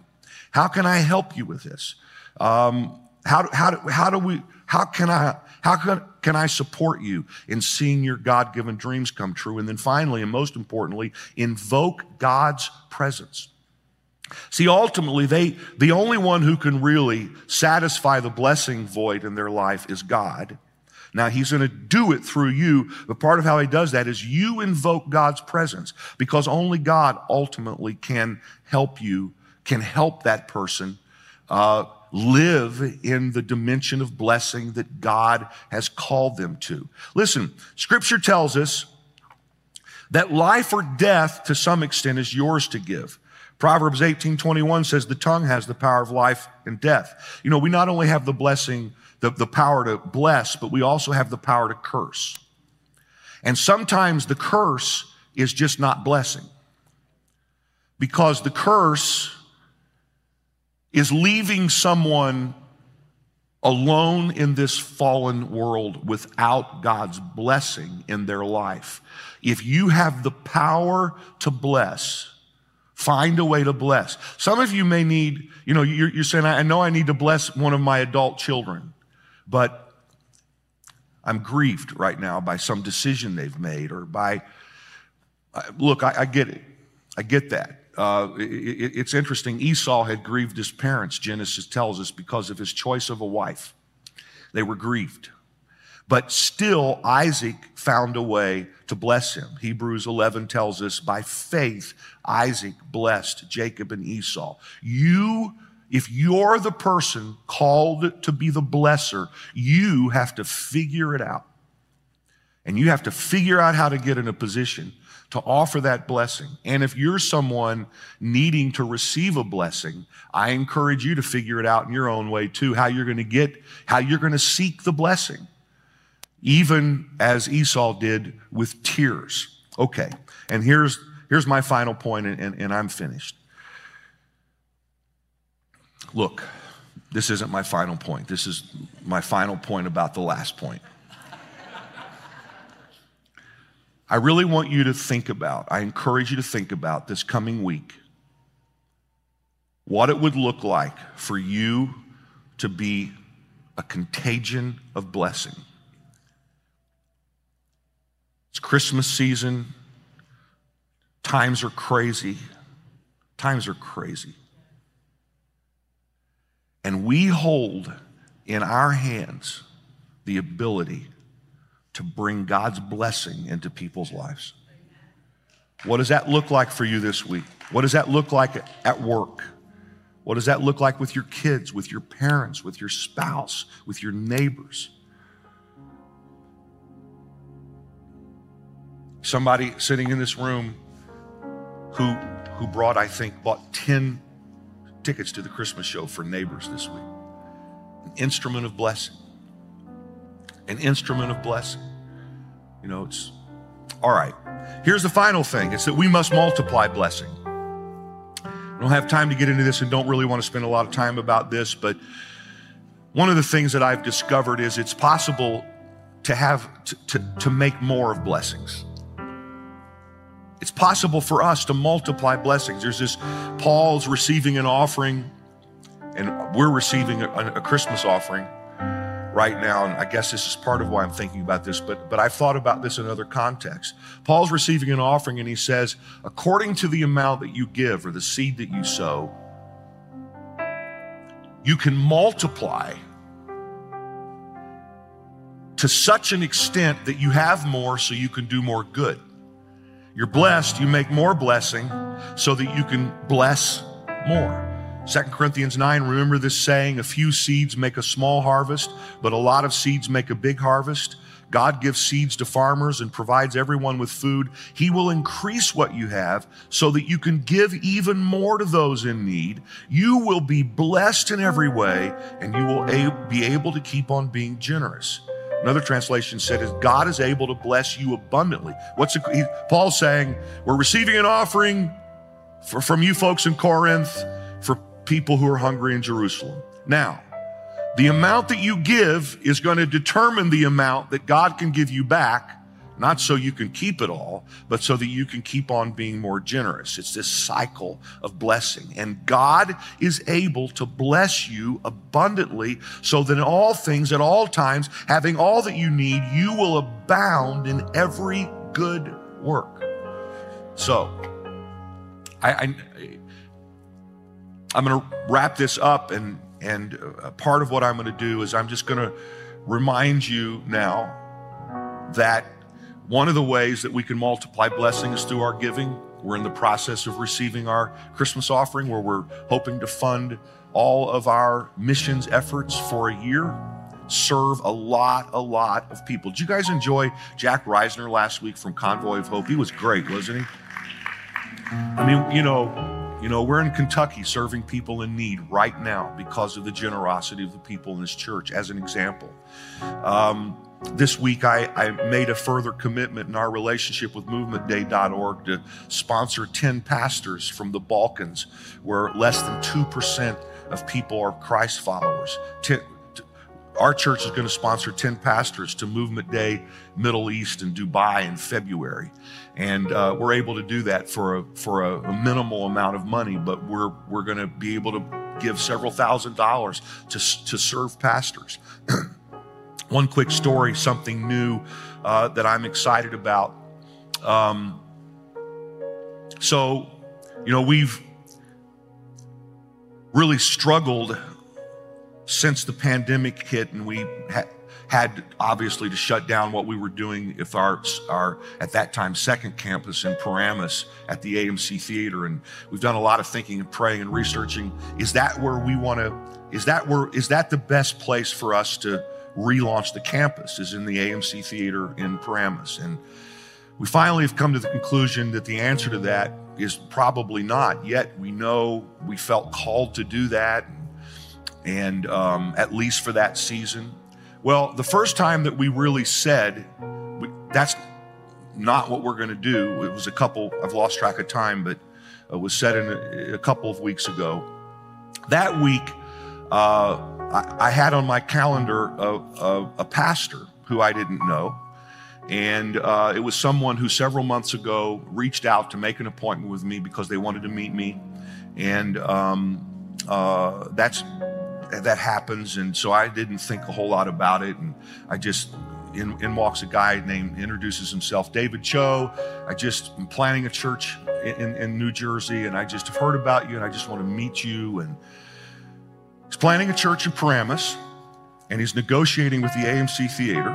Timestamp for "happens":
451.98-452.56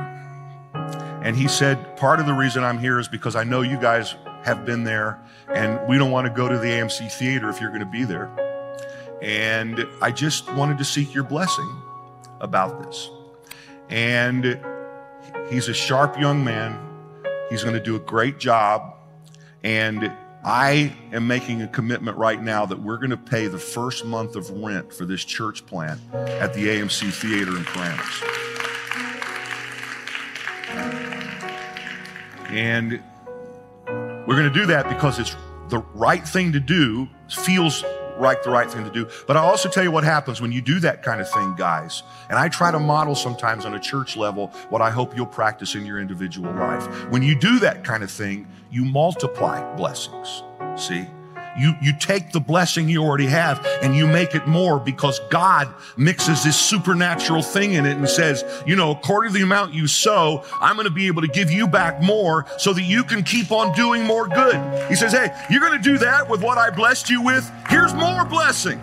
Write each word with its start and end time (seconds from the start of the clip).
And 1.22 1.36
he 1.36 1.46
said, 1.46 1.96
Part 1.96 2.20
of 2.20 2.26
the 2.26 2.34
reason 2.34 2.64
I'm 2.64 2.78
here 2.78 2.98
is 2.98 3.08
because 3.08 3.36
I 3.36 3.44
know 3.44 3.62
you 3.62 3.78
guys 3.78 4.14
have 4.44 4.64
been 4.64 4.84
there, 4.84 5.20
and 5.48 5.78
we 5.86 5.98
don't 5.98 6.10
want 6.10 6.26
to 6.26 6.32
go 6.32 6.48
to 6.48 6.58
the 6.58 6.66
AMC 6.66 7.12
Theater 7.12 7.48
if 7.48 7.60
you're 7.60 7.70
going 7.70 7.80
to 7.80 7.86
be 7.86 8.04
there. 8.04 8.51
And 9.22 9.86
I 10.00 10.10
just 10.10 10.52
wanted 10.54 10.78
to 10.78 10.84
seek 10.84 11.14
your 11.14 11.22
blessing 11.22 11.70
about 12.40 12.82
this. 12.82 13.08
And 13.88 14.60
he's 15.48 15.68
a 15.68 15.74
sharp 15.74 16.18
young 16.18 16.44
man. 16.44 16.76
He's 17.48 17.62
going 17.62 17.76
to 17.76 17.82
do 17.82 17.94
a 17.94 18.00
great 18.00 18.40
job. 18.40 18.96
And 19.62 20.12
I 20.44 20.92
am 21.12 21.28
making 21.28 21.62
a 21.62 21.68
commitment 21.68 22.16
right 22.16 22.42
now 22.42 22.66
that 22.66 22.80
we're 22.80 22.96
going 22.96 23.10
to 23.10 23.16
pay 23.16 23.46
the 23.46 23.58
first 23.58 24.04
month 24.04 24.34
of 24.34 24.50
rent 24.50 24.92
for 24.92 25.04
this 25.04 25.24
church 25.24 25.64
plant 25.66 26.00
at 26.12 26.52
the 26.52 26.66
AMC 26.66 27.12
Theater 27.12 27.56
in 27.56 27.64
Paramus. 27.64 28.22
And 32.48 33.00
we're 34.26 34.36
going 34.36 34.52
to 34.52 34.58
do 34.60 34.66
that 34.66 34.88
because 34.88 35.20
it's 35.20 35.36
the 35.68 35.78
right 35.94 36.26
thing 36.26 36.52
to 36.52 36.60
do, 36.60 37.08
feels 37.28 37.84
right, 38.18 38.42
the 38.42 38.50
right 38.50 38.70
thing 38.70 38.84
to 38.84 38.90
do. 38.90 39.08
But 39.26 39.36
I 39.36 39.40
also 39.40 39.68
tell 39.68 39.82
you 39.82 39.90
what 39.90 40.04
happens 40.04 40.40
when 40.40 40.52
you 40.52 40.60
do 40.60 40.80
that 40.80 41.02
kind 41.02 41.20
of 41.20 41.30
thing, 41.30 41.54
guys. 41.56 42.02
And 42.28 42.38
I 42.38 42.48
try 42.48 42.70
to 42.70 42.78
model 42.78 43.14
sometimes 43.14 43.64
on 43.64 43.74
a 43.74 43.80
church 43.80 44.16
level 44.16 44.48
what 44.68 44.82
I 44.82 44.90
hope 44.90 45.16
you'll 45.16 45.26
practice 45.26 45.74
in 45.74 45.86
your 45.86 46.00
individual 46.00 46.52
life. 46.52 46.86
When 47.10 47.22
you 47.22 47.34
do 47.34 47.58
that 47.60 47.84
kind 47.84 48.02
of 48.02 48.10
thing, 48.10 48.48
you 48.70 48.84
multiply 48.84 49.76
blessings. 49.76 50.42
See? 50.76 51.06
You, 51.58 51.74
you 51.82 51.92
take 51.92 52.32
the 52.32 52.40
blessing 52.40 52.88
you 52.88 53.02
already 53.02 53.26
have 53.26 53.64
and 53.82 53.94
you 53.94 54.06
make 54.06 54.34
it 54.34 54.46
more 54.46 54.78
because 54.78 55.20
God 55.30 55.72
mixes 55.96 56.44
this 56.44 56.58
supernatural 56.58 57.42
thing 57.42 57.72
in 57.74 57.86
it 57.86 57.96
and 57.96 58.08
says, 58.08 58.44
you 58.66 58.76
know, 58.76 58.90
according 58.90 59.32
to 59.32 59.38
the 59.38 59.44
amount 59.44 59.74
you 59.74 59.86
sow, 59.86 60.44
I'm 60.60 60.76
going 60.76 60.88
to 60.88 60.92
be 60.92 61.06
able 61.06 61.22
to 61.22 61.28
give 61.28 61.50
you 61.50 61.66
back 61.66 62.02
more 62.02 62.46
so 62.58 62.72
that 62.72 62.82
you 62.82 63.04
can 63.04 63.22
keep 63.22 63.52
on 63.52 63.74
doing 63.74 64.04
more 64.04 64.28
good. 64.28 64.56
He 64.88 64.94
says, 64.94 65.12
hey, 65.12 65.28
you're 65.50 65.60
going 65.60 65.80
to 65.80 65.82
do 65.82 65.98
that 65.98 66.28
with 66.28 66.42
what 66.42 66.58
I 66.58 66.70
blessed 66.70 67.10
you 67.10 67.22
with. 67.22 67.50
Here's 67.68 67.94
more 67.94 68.24
blessing. 68.24 68.80